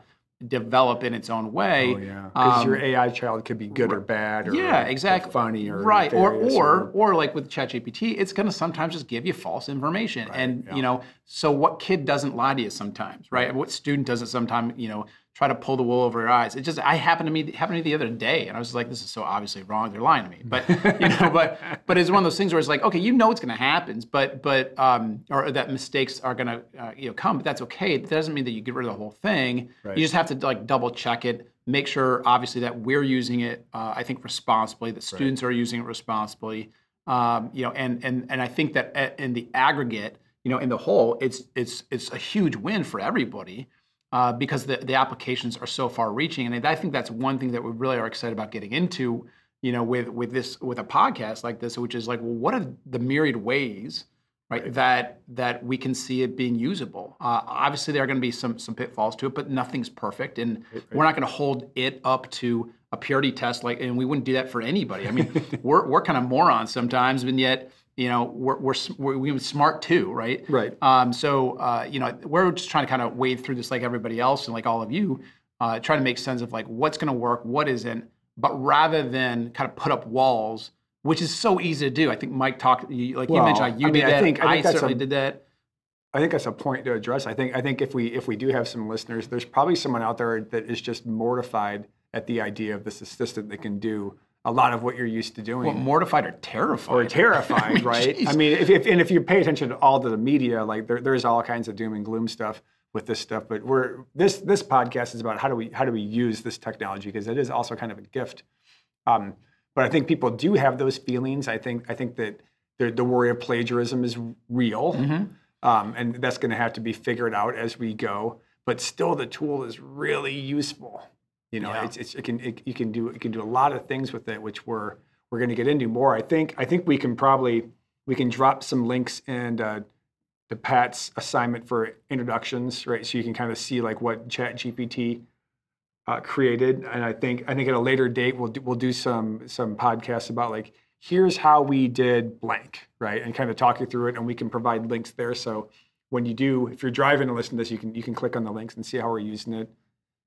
develop 0.47 1.03
in 1.03 1.13
its 1.13 1.29
own 1.29 1.53
way. 1.53 1.93
Oh 1.93 1.97
yeah, 1.97 2.29
because 2.33 2.61
Um, 2.63 2.67
your 2.67 2.77
AI 2.77 3.09
child 3.09 3.45
could 3.45 3.57
be 3.57 3.67
good 3.67 3.93
or 3.93 3.99
bad, 4.01 4.47
or 4.49 4.55
yeah, 4.55 4.83
or 4.83 4.87
exactly. 4.87 5.31
funny 5.31 5.69
or 5.69 5.81
right, 5.81 6.11
or 6.13 6.31
nefarious 6.33 6.55
or 6.55 6.91
or 6.93 7.15
like 7.15 7.33
with 7.35 7.47
ChatGPT, 7.49 8.15
it's 8.17 8.33
going 8.33 8.47
to 8.47 8.51
sometimes 8.51 8.93
just 8.93 9.07
give 9.07 9.25
you 9.25 9.33
false 9.33 9.69
information, 9.69 10.27
and 10.33 10.67
you 10.75 10.81
know, 10.81 11.01
so 11.25 11.51
what 11.51 11.79
kid 11.79 12.05
doesn't 12.05 12.35
lie 12.35 12.55
to 12.55 12.61
you 12.63 12.69
sometimes, 12.69 13.31
right? 13.31 13.53
What 13.53 13.71
student 13.71 14.07
doesn't 14.07 14.27
sometimes, 14.27 14.73
you 14.75 14.89
know, 14.89 15.05
try 15.33 15.47
to 15.47 15.55
pull 15.55 15.77
the 15.77 15.83
wool 15.83 16.01
over 16.01 16.19
your 16.19 16.29
eyes? 16.29 16.55
It 16.55 16.61
just 16.61 16.79
I 16.79 16.95
happened 16.95 17.27
to 17.27 17.31
me 17.31 17.51
happened 17.51 17.77
to 17.77 17.83
me 17.83 17.89
the 17.89 17.95
other 17.95 18.09
day, 18.09 18.47
and 18.47 18.55
I 18.55 18.59
was 18.59 18.73
like, 18.73 18.89
this 18.89 19.01
is 19.01 19.09
so 19.09 19.23
obviously 19.23 19.63
wrong. 19.63 19.91
They're 19.91 20.01
lying 20.01 20.23
to 20.25 20.29
me, 20.29 20.41
but 20.43 20.67
you 21.01 21.09
know, 21.09 21.29
but 21.31 21.59
but 21.85 21.97
it's 21.97 22.09
one 22.09 22.19
of 22.19 22.23
those 22.23 22.37
things 22.37 22.53
where 22.53 22.59
it's 22.59 22.69
like, 22.69 22.83
okay, 22.83 22.99
you 22.99 23.13
know, 23.13 23.31
it's 23.31 23.41
going 23.41 23.55
to 23.55 23.61
happen, 23.61 24.01
but 24.11 24.41
but 24.41 24.77
um, 24.79 25.23
or 25.29 25.51
that 25.51 25.71
mistakes 25.71 26.19
are 26.19 26.35
going 26.35 26.47
to 26.47 26.61
uh, 26.79 26.91
you 26.97 27.07
know 27.07 27.13
come, 27.13 27.37
but 27.37 27.43
that's 27.43 27.61
okay. 27.61 27.97
That 27.97 28.09
doesn't 28.09 28.33
mean 28.33 28.45
that 28.45 28.51
you 28.51 28.61
get 28.61 28.73
rid 28.73 28.85
of 28.85 28.93
the 28.93 28.97
whole 28.97 29.11
thing. 29.11 29.69
Right. 29.83 29.97
You 29.97 30.03
just 30.03 30.13
have 30.13 30.27
to 30.27 30.35
like 30.35 30.67
double 30.67 30.91
check 30.91 31.25
it 31.25 31.49
make 31.65 31.87
sure 31.87 32.21
obviously 32.25 32.61
that 32.61 32.79
we're 32.79 33.03
using 33.03 33.41
it 33.41 33.65
uh, 33.73 33.93
i 33.95 34.03
think 34.03 34.23
responsibly 34.23 34.91
that 34.91 35.03
students 35.03 35.43
are 35.43 35.51
using 35.51 35.79
it 35.79 35.85
responsibly 35.85 36.71
um, 37.07 37.49
you 37.53 37.63
know 37.63 37.71
and 37.71 38.03
and 38.03 38.25
and 38.29 38.41
i 38.41 38.47
think 38.47 38.73
that 38.73 39.15
in 39.19 39.33
the 39.33 39.47
aggregate 39.53 40.17
you 40.43 40.51
know 40.51 40.57
in 40.57 40.69
the 40.69 40.77
whole 40.77 41.17
it's 41.21 41.43
it's 41.55 41.83
it's 41.89 42.11
a 42.11 42.17
huge 42.17 42.55
win 42.55 42.83
for 42.83 42.99
everybody 42.99 43.67
uh, 44.13 44.31
because 44.31 44.65
the, 44.65 44.77
the 44.77 44.95
applications 44.95 45.57
are 45.57 45.67
so 45.67 45.89
far 45.89 46.13
reaching 46.13 46.47
and 46.47 46.65
i 46.65 46.75
think 46.75 46.93
that's 46.93 47.11
one 47.11 47.37
thing 47.37 47.51
that 47.51 47.61
we 47.61 47.71
really 47.71 47.97
are 47.97 48.07
excited 48.07 48.31
about 48.31 48.51
getting 48.51 48.71
into 48.71 49.27
you 49.61 49.71
know 49.73 49.83
with 49.83 50.07
with 50.07 50.31
this 50.31 50.61
with 50.61 50.79
a 50.79 50.83
podcast 50.83 51.43
like 51.43 51.59
this 51.59 51.77
which 51.77 51.95
is 51.95 52.07
like 52.07 52.21
well 52.21 52.33
what 52.33 52.53
are 52.53 52.65
the 52.85 52.99
myriad 52.99 53.35
ways 53.35 54.05
right, 54.53 54.73
that 54.73 55.21
that 55.29 55.65
we 55.65 55.77
can 55.77 55.93
see 55.93 56.21
it 56.23 56.35
being 56.35 56.55
usable. 56.55 57.17
Uh, 57.19 57.41
obviously, 57.45 57.93
there 57.93 58.03
are 58.03 58.07
going 58.07 58.17
to 58.17 58.21
be 58.21 58.31
some 58.31 58.57
some 58.59 58.75
pitfalls 58.75 59.15
to 59.17 59.27
it, 59.27 59.35
but 59.35 59.49
nothing's 59.49 59.89
perfect, 59.89 60.39
and 60.39 60.63
we're 60.91 61.03
not 61.03 61.15
going 61.15 61.27
to 61.27 61.33
hold 61.33 61.69
it 61.75 61.99
up 62.03 62.29
to 62.31 62.71
a 62.91 62.97
purity 62.97 63.31
test. 63.31 63.63
Like, 63.63 63.81
and 63.81 63.97
we 63.97 64.05
wouldn't 64.05 64.25
do 64.25 64.33
that 64.33 64.49
for 64.49 64.61
anybody. 64.61 65.07
I 65.07 65.11
mean, 65.11 65.31
we're 65.63 65.87
we're 65.87 66.01
kind 66.01 66.17
of 66.17 66.25
morons 66.25 66.71
sometimes, 66.71 67.23
and 67.23 67.39
yet 67.39 67.71
you 67.95 68.09
know 68.09 68.23
we're 68.23 68.57
we're 68.57 68.73
we're, 68.97 69.39
smart 69.39 69.81
too, 69.81 70.11
right? 70.11 70.43
Right. 70.49 70.75
Um, 70.81 71.13
so 71.13 71.57
uh, 71.57 71.87
you 71.89 71.99
know 71.99 72.17
we're 72.23 72.51
just 72.51 72.69
trying 72.69 72.85
to 72.85 72.89
kind 72.89 73.01
of 73.01 73.15
wade 73.15 73.43
through 73.43 73.55
this 73.55 73.71
like 73.71 73.83
everybody 73.83 74.19
else 74.19 74.47
and 74.47 74.53
like 74.53 74.65
all 74.65 74.81
of 74.81 74.91
you, 74.91 75.21
uh, 75.59 75.79
trying 75.79 75.99
to 75.99 76.03
make 76.03 76.17
sense 76.17 76.41
of 76.41 76.51
like 76.51 76.65
what's 76.67 76.97
going 76.97 77.07
to 77.07 77.13
work, 77.13 77.45
what 77.45 77.67
isn't, 77.69 78.05
but 78.37 78.51
rather 78.61 79.07
than 79.07 79.51
kind 79.51 79.69
of 79.69 79.75
put 79.75 79.91
up 79.91 80.07
walls. 80.07 80.71
Which 81.03 81.21
is 81.21 81.35
so 81.35 81.59
easy 81.59 81.85
to 81.87 81.93
do. 81.93 82.09
I 82.09 82.15
think 82.15 82.31
Mike 82.31 82.57
talked, 82.59 82.89
you- 82.89 83.17
like 83.17 83.27
you 83.27 83.35
mentioned, 83.43 83.73
how 83.73 83.77
you 83.77 83.87
I 83.87 83.91
mean, 83.91 83.93
did 83.95 84.03
I 84.05 84.11
that. 84.11 84.23
think- 84.23 84.41
I 84.41 84.47
I, 84.47 84.51
think 84.53 84.63
that's 84.63 84.73
certainly 84.75 84.93
a- 84.93 84.97
did 84.97 85.09
that. 85.09 85.43
I 86.13 86.19
think 86.19 86.31
that's 86.31 86.45
a 86.45 86.51
point 86.53 86.85
to 86.85 86.93
address. 86.93 87.25
I 87.27 87.33
think 87.33 87.53
I 87.57 87.59
think 87.59 87.81
if 87.81 87.93
we 87.93 88.07
if 88.07 88.25
we 88.25 88.37
do 88.37 88.47
have 88.49 88.69
some 88.69 88.87
listeners, 88.87 89.27
there's 89.27 89.43
probably 89.43 89.75
someone 89.75 90.01
out 90.01 90.17
there 90.17 90.39
that 90.39 90.69
is 90.71 90.79
just 90.79 91.05
mortified 91.05 91.87
at 92.13 92.25
the 92.25 92.39
idea 92.39 92.73
of 92.73 92.85
this 92.85 93.01
assistant 93.01 93.49
that 93.49 93.61
can 93.61 93.79
do 93.79 94.17
a 94.45 94.51
lot 94.51 94.73
of 94.73 94.83
what 94.83 94.95
you're 94.97 95.05
used 95.07 95.35
to 95.35 95.41
doing. 95.41 95.67
Well, 95.67 95.75
mortified 95.75 96.25
or 96.25 96.31
terrified. 96.41 96.93
or 96.93 97.05
terrified, 97.05 97.73
mean, 97.75 97.83
right? 97.83 98.27
I 98.27 98.35
mean, 98.35 98.51
if, 98.57 98.69
if 98.69 98.85
and 98.85 98.99
if 98.99 99.09
you 99.11 99.21
pay 99.21 99.39
attention 99.41 99.69
to 99.69 99.75
all 99.77 99.99
the 99.99 100.17
media, 100.17 100.63
like 100.65 100.87
there, 100.87 100.99
there's 101.01 101.23
all 101.25 101.41
kinds 101.43 101.67
of 101.67 101.75
doom 101.75 101.93
and 101.93 102.03
gloom 102.03 102.27
stuff 102.27 102.61
with 102.93 103.05
this 103.05 103.19
stuff. 103.19 103.43
But 103.47 103.63
we're 103.63 103.99
this 104.15 104.37
this 104.37 104.61
podcast 104.61 105.15
is 105.15 105.21
about 105.21 105.39
how 105.39 105.47
do 105.47 105.55
we 105.55 105.69
how 105.69 105.85
do 105.85 105.91
we 105.91 106.01
use 106.01 106.41
this 106.41 106.57
technology 106.57 107.09
because 107.09 107.27
it 107.27 107.37
is 107.37 107.49
also 107.49 107.75
kind 107.75 107.91
of 107.91 107.97
a 107.97 108.01
gift. 108.01 108.43
Um, 109.07 109.35
but 109.75 109.85
I 109.85 109.89
think 109.89 110.07
people 110.07 110.29
do 110.29 110.53
have 110.53 110.77
those 110.77 110.97
feelings. 110.97 111.47
I 111.47 111.57
think 111.57 111.85
I 111.89 111.93
think 111.93 112.15
that 112.17 112.41
the, 112.79 112.91
the 112.91 113.03
worry 113.03 113.29
of 113.29 113.39
plagiarism 113.39 114.03
is 114.03 114.17
real, 114.49 114.93
Mm-hmm. 114.93 115.67
um, 115.67 115.93
and 115.95 116.15
that's 116.15 116.37
going 116.37 116.49
to 116.51 116.57
have 116.57 116.73
to 116.73 116.81
be 116.81 116.91
figured 116.91 117.33
out 117.33 117.55
as 117.55 117.77
we 117.79 117.93
go. 117.93 118.39
But 118.65 118.81
still, 118.81 119.13
the 119.15 119.25
tool 119.25 119.63
is 119.63 119.79
really 119.79 120.33
useful. 120.33 121.03
You 121.53 121.59
know, 121.59 121.71
Yeah. 121.71 121.85
it's, 121.85 121.97
it's 121.97 122.15
it 122.15 122.23
can 122.23 122.39
it, 122.39 122.63
you 122.65 122.73
can 122.73 122.91
do 122.91 123.11
you 123.13 123.19
can 123.19 123.31
do 123.31 123.39
a 123.39 123.45
lot 123.45 123.73
of 123.73 123.85
things 123.85 124.11
with 124.11 124.27
it, 124.27 124.41
which 124.41 124.65
we're 124.65 124.95
we're 125.29 125.37
going 125.37 125.49
to 125.49 125.55
get 125.55 125.67
into 125.67 125.87
more. 125.87 126.15
I 126.15 126.21
think 126.23 126.55
I 126.57 126.65
think 126.65 126.87
we 126.87 126.97
can 126.97 127.15
probably 127.15 127.65
we 128.07 128.15
can 128.15 128.27
drop 128.29 128.63
some 128.63 128.87
links 128.87 129.21
and 129.27 129.61
uh, 129.61 129.79
to 130.49 130.55
Pat's 130.55 131.11
assignment 131.15 131.67
for 131.67 131.95
introductions, 132.09 132.87
right? 132.87 133.05
So 133.05 133.19
you 133.19 133.23
can 133.23 133.35
kind 133.35 133.51
of 133.51 133.59
see 133.59 133.81
like 133.81 134.01
what 134.01 134.27
Chat 134.29 134.55
GPT 134.55 135.21
uh, 136.07 136.21
created, 136.21 136.85
and 136.91 137.05
I 137.05 137.13
think 137.13 137.43
I 137.47 137.53
think 137.53 137.69
at 137.69 137.75
a 137.75 137.79
later 137.79 138.09
date 138.09 138.35
we'll 138.35 138.49
do, 138.49 138.61
we'll 138.61 138.75
do 138.75 138.91
some 138.91 139.47
some 139.47 139.75
podcasts 139.75 140.31
about 140.31 140.49
like 140.49 140.73
here's 140.99 141.37
how 141.37 141.61
we 141.61 141.87
did 141.87 142.39
blank, 142.41 142.87
right? 142.97 143.21
And 143.21 143.35
kind 143.35 143.51
of 143.51 143.57
talk 143.57 143.79
you 143.79 143.85
through 143.85 144.07
it, 144.07 144.15
and 144.15 144.25
we 144.25 144.33
can 144.33 144.49
provide 144.49 144.87
links 144.87 145.11
there. 145.11 145.35
So 145.35 145.69
when 146.09 146.25
you 146.25 146.33
do, 146.33 146.67
if 146.67 146.81
you're 146.81 146.91
driving 146.91 147.27
and 147.27 147.37
listen 147.37 147.57
to 147.57 147.61
this, 147.61 147.69
you 147.69 147.77
can 147.77 147.93
you 147.93 148.01
can 148.01 148.15
click 148.15 148.35
on 148.35 148.43
the 148.43 148.51
links 148.51 148.75
and 148.75 148.83
see 148.83 148.97
how 148.97 149.09
we're 149.11 149.19
using 149.19 149.53
it. 149.53 149.69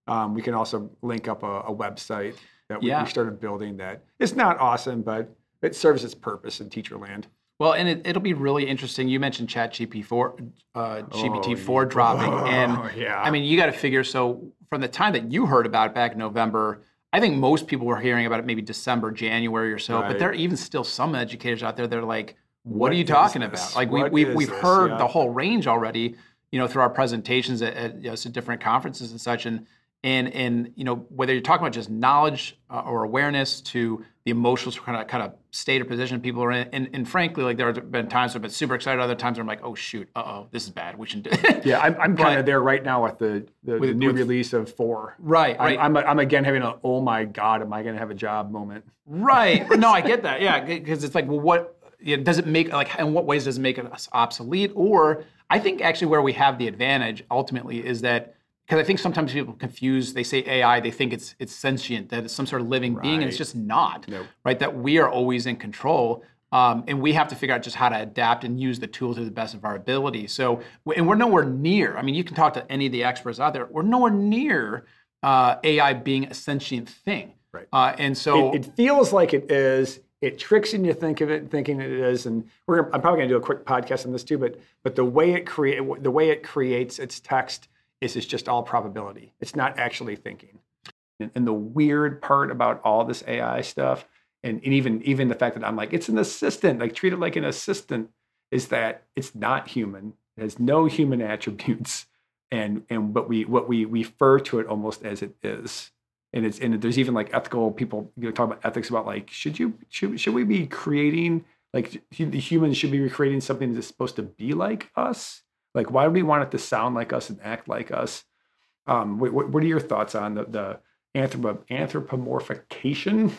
Um, 0.06 0.34
we 0.34 0.42
can 0.42 0.54
also 0.54 0.90
link 1.02 1.28
up 1.28 1.42
a, 1.42 1.60
a 1.60 1.74
website 1.74 2.36
that 2.68 2.80
we, 2.80 2.88
Yeah. 2.88 3.02
we 3.02 3.08
started 3.08 3.40
building 3.40 3.76
that 3.78 4.02
it's 4.18 4.34
not 4.34 4.58
awesome, 4.58 5.02
but 5.02 5.34
it 5.62 5.74
serves 5.74 6.04
its 6.04 6.14
purpose 6.14 6.60
in 6.60 6.70
teacher 6.70 6.96
land. 6.96 7.26
Well, 7.58 7.72
and 7.72 7.88
it, 7.88 8.02
it'll 8.06 8.22
be 8.22 8.34
really 8.34 8.66
interesting. 8.68 9.08
You 9.08 9.18
mentioned 9.18 9.48
Chat 9.48 9.72
GPT-4, 9.72 10.50
uh, 10.74 10.80
GPT-4 11.10 11.68
Oh, 11.68 11.84
dropping, 11.86 12.32
and 12.52 12.72
oh, 12.76 12.90
yeah. 12.94 13.20
I 13.20 13.30
mean, 13.30 13.44
you 13.44 13.56
got 13.56 13.66
to 13.66 13.72
figure. 13.72 14.04
So 14.04 14.52
from 14.68 14.82
the 14.82 14.88
time 14.88 15.14
that 15.14 15.32
you 15.32 15.46
heard 15.46 15.64
about 15.64 15.88
it 15.88 15.94
back 15.94 16.12
in 16.12 16.18
November, 16.18 16.82
I 17.14 17.20
think 17.20 17.36
most 17.38 17.66
people 17.66 17.86
were 17.86 17.98
hearing 17.98 18.26
about 18.26 18.40
it 18.40 18.46
maybe 18.46 18.60
December, 18.60 19.10
January 19.10 19.72
or 19.72 19.78
so. 19.78 20.02
But 20.02 20.18
there 20.18 20.28
are 20.28 20.34
even 20.34 20.56
still 20.56 20.84
some 20.84 21.14
educators 21.14 21.62
out 21.62 21.76
there 21.78 21.86
that 21.86 21.98
are 21.98 22.04
like, 22.04 22.36
"What, 22.64 22.76
What 22.78 22.92
are 22.92 22.96
you 22.96 23.04
talking 23.06 23.40
this? 23.40 23.48
about?" 23.70 23.74
Like 23.76 23.90
we, 23.90 24.02
What 24.02 24.12
we 24.12 24.24
we've 24.34 24.50
this? 24.50 24.58
heard 24.60 24.90
Yeah. 24.90 24.98
the 24.98 25.06
whole 25.06 25.30
range 25.30 25.66
already, 25.66 26.14
you 26.52 26.58
know, 26.58 26.66
through 26.68 26.82
our 26.82 26.90
presentations 26.90 27.62
at, 27.62 27.72
at 27.74 27.94
you 28.02 28.10
know, 28.10 28.16
some 28.16 28.32
different 28.32 28.60
conferences 28.60 29.12
and 29.12 29.20
such, 29.20 29.46
and 29.46 29.66
and 30.04 30.32
and 30.32 30.72
you 30.76 30.84
know 30.84 30.96
whether 31.08 31.32
you're 31.32 31.42
talking 31.42 31.62
about 31.62 31.72
just 31.72 31.90
knowledge 31.90 32.58
uh, 32.70 32.80
or 32.80 33.04
awareness 33.04 33.60
to 33.60 34.04
the 34.24 34.30
emotional 34.30 34.74
kind 34.74 35.00
of 35.00 35.06
kind 35.06 35.22
of 35.22 35.34
state 35.50 35.80
or 35.80 35.84
position 35.84 36.20
people 36.20 36.42
are 36.42 36.50
in, 36.50 36.68
and, 36.72 36.90
and 36.92 37.08
frankly, 37.08 37.44
like 37.44 37.56
there 37.56 37.72
have 37.72 37.90
been 37.90 38.08
times 38.08 38.32
where 38.32 38.38
I've 38.38 38.42
been 38.42 38.50
super 38.50 38.74
excited, 38.74 39.00
other 39.00 39.14
times 39.14 39.38
I'm 39.38 39.46
like, 39.46 39.60
"Oh 39.64 39.74
shoot, 39.74 40.08
uh 40.16 40.22
oh, 40.24 40.48
this 40.50 40.64
is 40.64 40.70
bad. 40.70 40.98
We 40.98 41.06
shouldn't 41.06 41.30
do." 41.42 41.60
yeah, 41.68 41.80
I'm, 41.80 41.96
I'm 42.00 42.16
kind 42.16 42.38
of 42.38 42.44
there 42.46 42.60
right 42.60 42.82
now 42.82 43.04
with 43.04 43.18
the, 43.18 43.46
the, 43.64 43.78
the 43.78 43.94
new 43.94 44.08
with- 44.08 44.16
release 44.16 44.52
of 44.52 44.72
four. 44.72 45.16
right, 45.18 45.58
right. 45.58 45.78
I'm, 45.78 45.96
I'm, 45.96 46.06
I'm 46.06 46.18
again 46.18 46.44
having 46.44 46.62
a 46.62 46.74
oh 46.82 47.00
my 47.00 47.24
god, 47.24 47.62
am 47.62 47.72
I 47.72 47.82
going 47.82 47.94
to 47.94 48.00
have 48.00 48.10
a 48.10 48.14
job 48.14 48.50
moment? 48.50 48.84
Right. 49.06 49.66
No, 49.78 49.90
I 49.90 50.00
get 50.00 50.22
that. 50.24 50.40
Yeah, 50.40 50.64
because 50.64 51.04
it's 51.04 51.14
like, 51.14 51.26
well, 51.28 51.40
what 51.40 51.78
yeah, 52.00 52.16
does 52.16 52.38
it 52.38 52.46
make 52.46 52.72
like? 52.72 52.98
In 52.98 53.12
what 53.12 53.24
ways 53.26 53.44
does 53.44 53.58
it 53.58 53.60
make 53.60 53.78
us 53.78 54.08
obsolete? 54.12 54.72
Or 54.74 55.24
I 55.48 55.58
think 55.58 55.80
actually 55.80 56.08
where 56.08 56.22
we 56.22 56.32
have 56.32 56.58
the 56.58 56.66
advantage 56.66 57.22
ultimately 57.30 57.84
is 57.86 58.00
that 58.02 58.35
because 58.66 58.80
I 58.80 58.84
think 58.84 58.98
sometimes 58.98 59.32
people 59.32 59.54
confuse. 59.54 60.12
They 60.12 60.24
say 60.24 60.42
AI, 60.46 60.80
they 60.80 60.90
think 60.90 61.12
it's 61.12 61.36
it's 61.38 61.54
sentient, 61.54 62.08
that 62.08 62.24
it's 62.24 62.34
some 62.34 62.46
sort 62.46 62.62
of 62.62 62.68
living 62.68 62.96
being, 62.96 63.20
and 63.20 63.24
it's 63.24 63.38
just 63.38 63.54
not. 63.54 64.08
Nope. 64.08 64.26
Right. 64.44 64.58
That 64.58 64.76
we 64.76 64.98
are 64.98 65.08
always 65.08 65.46
in 65.46 65.56
control. 65.56 66.24
Um, 66.52 66.84
and 66.86 67.00
we 67.00 67.12
have 67.12 67.28
to 67.28 67.34
figure 67.34 67.54
out 67.54 67.62
just 67.62 67.76
how 67.76 67.88
to 67.88 68.00
adapt 68.00 68.44
and 68.44 68.58
use 68.58 68.78
the 68.78 68.86
tool 68.86 69.14
to 69.14 69.24
the 69.24 69.32
best 69.32 69.54
of 69.54 69.64
our 69.64 69.74
ability. 69.74 70.28
So, 70.28 70.62
and 70.94 71.06
we're 71.06 71.16
nowhere 71.16 71.44
near. 71.44 71.96
I 71.96 72.02
mean, 72.02 72.14
you 72.14 72.22
can 72.22 72.36
talk 72.36 72.54
to 72.54 72.70
any 72.70 72.86
of 72.86 72.92
the 72.92 73.02
experts 73.02 73.40
out 73.40 73.52
there. 73.52 73.66
We're 73.66 73.82
nowhere 73.82 74.12
near 74.12 74.86
uh, 75.24 75.56
AI 75.64 75.92
being 75.94 76.26
a 76.26 76.34
sentient 76.34 76.88
thing. 76.88 77.32
Right. 77.52 77.66
Uh, 77.72 77.94
and 77.98 78.16
so, 78.16 78.54
it, 78.54 78.66
it 78.66 78.76
feels 78.76 79.12
like 79.12 79.34
it 79.34 79.50
is. 79.50 80.00
It 80.20 80.38
tricks 80.38 80.72
you 80.72 80.78
into 80.78 80.94
think 80.94 81.20
of 81.20 81.30
it, 81.30 81.50
thinking 81.50 81.80
it 81.80 81.90
is. 81.90 82.26
And 82.26 82.48
we're 82.66 82.90
I'm 82.90 83.00
probably 83.00 83.18
going 83.18 83.28
to 83.28 83.34
do 83.34 83.38
a 83.38 83.40
quick 83.40 83.64
podcast 83.64 84.06
on 84.06 84.12
this 84.12 84.24
too. 84.24 84.38
But 84.38 84.58
but 84.82 84.94
the 84.94 85.04
way 85.04 85.34
it 85.34 85.46
create 85.46 85.80
the 86.02 86.10
way 86.10 86.30
it 86.30 86.42
creates 86.42 86.98
its 86.98 87.20
text 87.20 87.68
is 88.00 88.16
it's 88.16 88.26
just 88.26 88.48
all 88.48 88.62
probability. 88.62 89.32
It's 89.40 89.56
not 89.56 89.78
actually 89.78 90.16
thinking. 90.16 90.58
And, 91.18 91.30
and 91.34 91.46
the 91.46 91.52
weird 91.52 92.20
part 92.20 92.50
about 92.50 92.80
all 92.84 93.04
this 93.04 93.24
AI 93.26 93.62
stuff, 93.62 94.06
and, 94.42 94.60
and 94.62 94.74
even 94.74 95.02
even 95.02 95.28
the 95.28 95.34
fact 95.34 95.56
that 95.56 95.66
I'm 95.66 95.76
like 95.76 95.92
it's 95.92 96.08
an 96.08 96.18
assistant, 96.18 96.80
like 96.80 96.94
treat 96.94 97.12
it 97.12 97.18
like 97.18 97.36
an 97.36 97.44
assistant, 97.44 98.10
is 98.50 98.68
that 98.68 99.04
it's 99.14 99.34
not 99.34 99.68
human. 99.68 100.14
It 100.36 100.42
has 100.42 100.58
no 100.58 100.86
human 100.86 101.22
attributes. 101.22 102.06
And 102.52 102.84
and 102.88 103.12
but 103.12 103.28
we 103.28 103.44
what 103.44 103.68
we 103.68 103.84
refer 103.84 104.38
to 104.40 104.60
it 104.60 104.68
almost 104.68 105.04
as 105.04 105.20
it 105.20 105.34
is 105.42 105.90
and 106.36 106.44
it's 106.44 106.58
and 106.58 106.80
there's 106.80 106.98
even 106.98 107.14
like 107.14 107.32
ethical 107.32 107.70
people 107.72 108.12
you 108.16 108.24
know 108.24 108.30
talk 108.30 108.46
about 108.46 108.60
ethics 108.64 108.90
about 108.90 109.06
like 109.06 109.30
should 109.30 109.58
you 109.58 109.74
should, 109.88 110.20
should 110.20 110.34
we 110.34 110.44
be 110.44 110.66
creating 110.66 111.44
like 111.72 112.02
the 112.10 112.38
humans 112.38 112.76
should 112.76 112.90
be 112.90 113.08
creating 113.08 113.40
something 113.40 113.74
that's 113.74 113.86
supposed 113.86 114.16
to 114.16 114.22
be 114.22 114.52
like 114.52 114.90
us 114.96 115.42
like 115.76 115.92
why 115.92 116.04
do 116.06 116.10
we 116.12 116.24
want 116.24 116.42
it 116.44 116.50
to 116.52 116.58
sound 116.58 116.96
like 116.96 117.12
us 117.14 117.30
and 117.30 117.40
act 117.44 117.68
like 117.68 117.92
us 117.92 118.24
um 118.88 119.18
what, 119.20 119.50
what 119.50 119.62
are 119.62 119.68
your 119.68 119.80
thoughts 119.80 120.16
on 120.16 120.34
the 120.34 120.44
the 120.46 120.80
anthropo, 121.16 121.58
anthropomorphication 121.70 123.32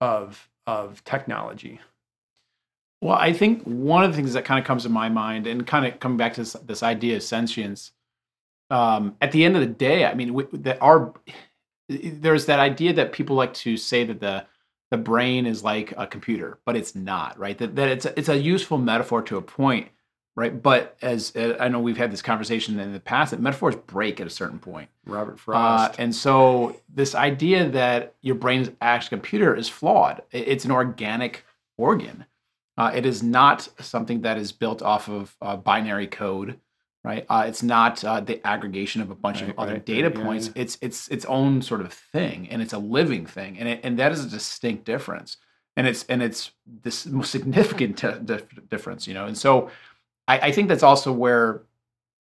of 0.00 0.48
of 0.68 1.04
technology 1.04 1.80
Well, 3.00 3.16
I 3.16 3.32
think 3.34 3.62
one 3.64 4.04
of 4.04 4.10
the 4.12 4.16
things 4.16 4.32
that 4.34 4.44
kind 4.46 4.58
of 4.60 4.66
comes 4.66 4.84
to 4.84 4.88
my 4.88 5.08
mind, 5.10 5.46
and 5.46 5.66
kind 5.66 5.86
of 5.86 6.00
coming 6.00 6.16
back 6.18 6.34
to 6.34 6.42
this, 6.42 6.54
this 6.66 6.82
idea 6.82 7.16
of 7.16 7.22
sentience, 7.22 7.92
um, 8.70 9.16
at 9.20 9.32
the 9.32 9.44
end 9.44 9.56
of 9.56 9.60
the 9.62 9.68
day, 9.68 10.06
I 10.06 10.14
mean, 10.14 10.46
that 10.52 10.78
our 10.82 11.12
there's 11.88 12.46
that 12.46 12.60
idea 12.60 12.92
that 12.94 13.12
people 13.12 13.36
like 13.36 13.54
to 13.54 13.76
say 13.76 14.04
that 14.04 14.20
the 14.20 14.46
the 14.90 14.96
brain 14.98 15.46
is 15.46 15.64
like 15.64 15.92
a 15.96 16.06
computer, 16.06 16.58
but 16.64 16.76
it's 16.76 16.94
not, 16.94 17.38
right? 17.38 17.58
That, 17.58 17.76
that 17.76 17.88
it's 17.88 18.06
a, 18.06 18.18
it's 18.18 18.28
a 18.28 18.38
useful 18.38 18.78
metaphor 18.78 19.22
to 19.22 19.36
a 19.38 19.42
point, 19.42 19.88
right? 20.36 20.62
But 20.62 20.96
as 21.02 21.34
uh, 21.36 21.56
I 21.60 21.68
know, 21.68 21.80
we've 21.80 21.96
had 21.96 22.10
this 22.12 22.22
conversation 22.22 22.78
in 22.80 22.92
the 22.92 23.00
past 23.00 23.30
that 23.30 23.40
metaphors 23.40 23.76
break 23.76 24.20
at 24.20 24.26
a 24.26 24.30
certain 24.30 24.58
point. 24.58 24.88
robert 25.06 25.34
Uh, 25.34 25.36
frost 25.36 25.94
and 25.98 26.14
so 26.14 26.76
this 26.92 27.14
idea 27.14 27.68
that 27.70 28.14
your 28.22 28.34
brain 28.34 28.60
is 28.62 28.70
actually 28.80 29.16
a 29.16 29.20
computer 29.20 29.54
is 29.56 29.68
flawed. 29.68 30.22
It's 30.32 30.64
an 30.64 30.70
organic 30.72 31.44
organ. 31.78 32.24
Uh, 32.76 32.90
it 32.94 33.06
is 33.06 33.22
not 33.22 33.68
something 33.80 34.22
that 34.22 34.36
is 34.36 34.50
built 34.52 34.82
off 34.82 35.08
of 35.08 35.36
uh, 35.40 35.56
binary 35.56 36.08
code, 36.08 36.58
right? 37.04 37.24
Uh, 37.28 37.44
it's 37.46 37.62
not 37.62 38.02
uh, 38.04 38.18
the 38.20 38.44
aggregation 38.44 39.00
of 39.00 39.10
a 39.10 39.14
bunch 39.14 39.40
Right, 39.42 39.50
of 39.50 39.58
other 39.58 39.74
right, 39.74 39.86
data 39.86 40.12
yeah, 40.12 40.24
points. 40.24 40.46
yeah. 40.48 40.62
It's 40.62 40.78
it's 40.80 41.06
its 41.08 41.24
own 41.26 41.62
sort 41.62 41.80
of 41.82 41.92
thing, 41.92 42.48
and 42.50 42.60
it's 42.60 42.72
a 42.72 42.78
living 42.78 43.26
thing, 43.26 43.58
and 43.60 43.68
it, 43.68 43.80
and 43.84 43.96
that 44.00 44.10
is 44.10 44.24
a 44.24 44.28
distinct 44.28 44.84
difference. 44.84 45.36
And 45.76 45.86
it's 45.86 46.04
and 46.08 46.20
it's 46.22 46.50
this 46.82 47.06
most 47.06 47.30
significant 47.30 47.98
t- 47.98 48.10
dif- 48.24 48.68
difference, 48.68 49.06
you 49.06 49.14
know. 49.14 49.26
And 49.26 49.38
so 49.38 49.70
I, 50.28 50.38
I 50.38 50.52
think 50.52 50.68
that's 50.68 50.82
also 50.82 51.12
where 51.12 51.62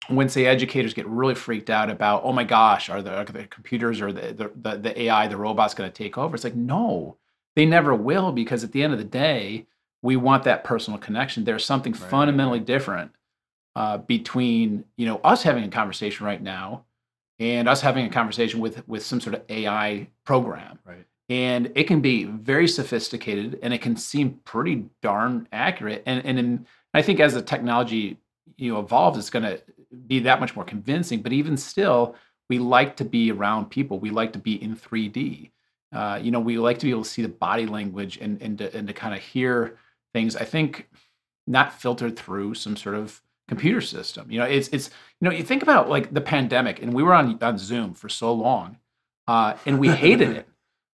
when 0.07 0.29
say 0.29 0.45
educators 0.45 0.93
get 0.93 1.07
really 1.07 1.35
freaked 1.35 1.69
out 1.69 1.89
about, 1.89 2.23
oh 2.23 2.31
my 2.31 2.43
gosh, 2.43 2.89
are 2.89 3.01
the, 3.01 3.13
are 3.13 3.25
the 3.25 3.45
computers 3.47 3.99
or 4.01 4.11
the, 4.11 4.51
the, 4.55 4.77
the, 4.77 5.01
AI, 5.01 5.27
the 5.27 5.37
robots 5.37 5.73
going 5.73 5.89
to 5.89 5.93
take 5.93 6.17
over? 6.17 6.35
It's 6.35 6.43
like, 6.43 6.55
no, 6.55 7.17
they 7.55 7.65
never 7.65 7.93
will, 7.93 8.31
because 8.31 8.63
at 8.63 8.71
the 8.71 8.83
end 8.83 8.93
of 8.93 8.99
the 8.99 9.05
day, 9.05 9.65
we 10.01 10.15
want 10.15 10.43
that 10.43 10.63
personal 10.63 10.99
connection. 10.99 11.43
There's 11.43 11.65
something 11.65 11.91
Right, 11.93 12.01
right, 12.01 12.09
fundamentally 12.09 12.59
different 12.59 13.11
uh, 13.75 13.97
between 13.97 14.83
you 14.95 15.05
know 15.05 15.19
us 15.23 15.43
having 15.43 15.63
a 15.63 15.69
conversation 15.69 16.25
right 16.25 16.41
now 16.41 16.83
and 17.39 17.69
us 17.69 17.81
having 17.81 18.05
a 18.05 18.09
conversation 18.09 18.59
with 18.59 18.87
with 18.87 19.05
some 19.05 19.21
sort 19.21 19.35
of 19.35 19.43
AI 19.49 20.07
program. 20.23 20.79
right 20.85 21.05
And 21.29 21.71
it 21.75 21.85
can 21.85 21.99
be 21.99 22.23
very 22.23 22.67
sophisticated 22.67 23.59
and 23.61 23.73
it 23.73 23.81
can 23.81 23.97
seem 23.97 24.39
pretty 24.45 24.85
darn 25.01 25.47
accurate. 25.51 26.03
And 26.05 26.25
and 26.25 26.39
in, 26.39 26.67
I 26.93 27.01
think 27.01 27.19
as 27.19 27.33
the 27.33 27.41
technology 27.41 28.17
you 28.57 28.73
know 28.73 28.79
evolves, 28.79 29.17
it's 29.17 29.29
going 29.29 29.43
to 29.43 29.61
be 30.07 30.19
that 30.19 30.39
much 30.39 30.55
more 30.55 30.63
convincing. 30.63 31.21
But 31.21 31.33
even 31.33 31.57
still, 31.57 32.15
we 32.49 32.59
like 32.59 32.95
to 32.97 33.05
be 33.05 33.31
around 33.31 33.69
people. 33.69 33.99
We 33.99 34.09
like 34.09 34.33
to 34.33 34.39
be 34.39 34.61
in 34.61 34.75
3D. 34.75 35.51
Uh, 35.93 36.19
you 36.21 36.31
know, 36.31 36.39
we 36.39 36.57
like 36.57 36.79
to 36.79 36.85
be 36.85 36.91
able 36.91 37.03
to 37.03 37.09
see 37.09 37.21
the 37.21 37.29
body 37.29 37.65
language 37.65 38.17
and 38.17 38.41
and 38.41 38.57
to, 38.59 38.75
and 38.75 38.87
to 38.87 38.93
kind 38.93 39.13
of 39.13 39.21
hear 39.21 39.77
things. 40.13 40.35
I 40.35 40.45
think 40.45 40.89
not 41.45 41.73
filtered 41.73 42.17
through 42.17 42.53
some 42.53 42.77
sort 42.77 42.95
of 42.95 43.21
computer 43.47 43.81
system. 43.81 44.31
You 44.31 44.39
know, 44.39 44.45
it's 44.45 44.69
it's 44.69 44.89
you 45.19 45.29
know 45.29 45.35
you 45.35 45.43
think 45.43 45.63
about 45.63 45.89
like 45.89 46.13
the 46.13 46.21
pandemic, 46.21 46.81
and 46.81 46.93
we 46.93 47.03
were 47.03 47.13
on 47.13 47.37
on 47.41 47.57
Zoom 47.57 47.93
for 47.93 48.09
so 48.09 48.33
long, 48.33 48.77
uh, 49.27 49.55
and 49.65 49.79
we 49.79 49.89
hated 49.89 50.29
it 50.37 50.47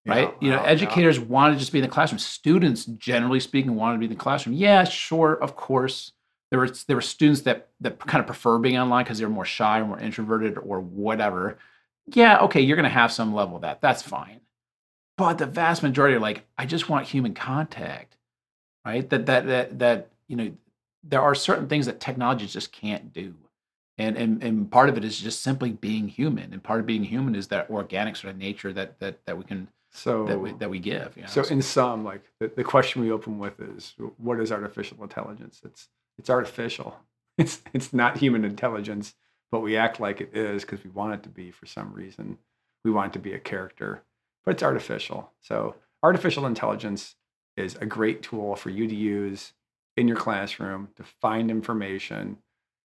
right? 0.05 0.29
Yeah, 0.29 0.35
you 0.41 0.49
know, 0.49 0.57
yeah, 0.57 0.63
yeah. 0.63 0.69
educators 0.69 1.19
wanted 1.19 1.53
to 1.53 1.59
just 1.59 1.71
be 1.71 1.79
in 1.79 1.83
the 1.83 1.89
classroom. 1.89 2.19
Students, 2.19 2.85
generally 2.85 3.39
speaking, 3.39 3.75
wanted 3.75 3.93
to 3.93 3.99
be 3.99 4.05
in 4.05 4.11
the 4.11 4.17
classroom. 4.17 4.55
Yeah, 4.55 4.83
sure, 4.83 5.33
of 5.33 5.55
course. 5.55 6.11
There 6.51 6.59
were 6.59 6.69
there 6.87 6.95
were 6.95 7.01
students 7.01 7.41
that 7.41 7.69
that 7.81 7.99
kind 7.99 8.19
of 8.19 8.27
prefer 8.27 8.59
being 8.59 8.77
online 8.77 9.05
because 9.05 9.17
they 9.17 9.25
were 9.25 9.31
more 9.31 9.45
shy 9.45 9.79
or 9.79 9.85
more 9.85 9.99
introverted 9.99 10.57
or 10.57 10.79
whatever. 10.79 11.57
Yeah, 12.07 12.39
okay, 12.41 12.61
you're 12.61 12.75
going 12.75 12.83
to 12.83 12.89
have 12.89 13.11
some 13.11 13.33
level 13.33 13.55
of 13.55 13.61
that. 13.61 13.81
That's 13.81 14.01
fine. 14.01 14.41
But 15.17 15.37
the 15.37 15.45
vast 15.45 15.83
majority 15.83 16.15
are 16.15 16.19
like, 16.19 16.45
I 16.57 16.65
just 16.65 16.89
want 16.89 17.07
human 17.07 17.33
contact, 17.33 18.17
right? 18.85 19.09
That 19.09 19.25
that 19.27 19.47
that 19.47 19.79
that 19.79 20.09
you 20.27 20.35
know, 20.35 20.51
there 21.03 21.21
are 21.21 21.35
certain 21.35 21.67
things 21.67 21.85
that 21.85 21.99
technology 21.99 22.45
just 22.47 22.71
can't 22.71 23.13
do. 23.13 23.35
And, 23.97 24.17
and 24.17 24.43
and 24.43 24.71
part 24.71 24.89
of 24.89 24.97
it 24.97 25.03
is 25.05 25.19
just 25.19 25.41
simply 25.41 25.71
being 25.71 26.07
human, 26.07 26.51
and 26.51 26.63
part 26.63 26.79
of 26.79 26.87
being 26.87 27.03
human 27.03 27.35
is 27.35 27.47
that 27.49 27.69
organic 27.69 28.15
sort 28.15 28.33
of 28.33 28.39
nature 28.39 28.73
that 28.73 28.99
that 28.99 29.23
that 29.25 29.37
we 29.37 29.43
can 29.43 29.67
so 29.93 30.25
that 30.25 30.39
we 30.39 30.51
that 30.53 30.69
we 30.69 30.79
give. 30.79 31.13
You 31.15 31.23
know? 31.23 31.27
So 31.27 31.43
in 31.43 31.61
sum, 31.61 32.03
like 32.03 32.23
the, 32.39 32.47
the 32.47 32.63
question 32.63 33.01
we 33.01 33.11
open 33.11 33.37
with 33.39 33.59
is, 33.59 33.93
what 34.17 34.39
is 34.39 34.51
artificial 34.51 35.01
intelligence? 35.01 35.61
It's 35.63 35.89
it's 36.17 36.29
artificial. 36.29 36.95
It's 37.35 37.63
it's 37.73 37.91
not 37.91 38.17
human 38.17 38.45
intelligence, 38.45 39.15
but 39.51 39.61
we 39.61 39.75
act 39.75 39.99
like 39.99 40.21
it 40.21 40.37
is 40.37 40.61
because 40.63 40.83
we 40.83 40.91
want 40.91 41.15
it 41.15 41.23
to 41.23 41.29
be 41.29 41.49
for 41.49 41.65
some 41.65 41.91
reason. 41.91 42.37
We 42.85 42.91
want 42.91 43.09
it 43.09 43.13
to 43.13 43.19
be 43.23 43.33
a 43.33 43.39
character, 43.39 44.03
but 44.45 44.51
it's 44.51 44.61
artificial. 44.61 45.31
So 45.41 45.73
artificial 46.03 46.45
intelligence 46.45 47.15
is 47.57 47.75
a 47.77 47.87
great 47.87 48.21
tool 48.21 48.55
for 48.55 48.69
you 48.69 48.87
to 48.87 48.93
use 48.93 49.53
in 49.97 50.07
your 50.07 50.15
classroom 50.17 50.89
to 50.95 51.03
find 51.03 51.49
information. 51.49 52.37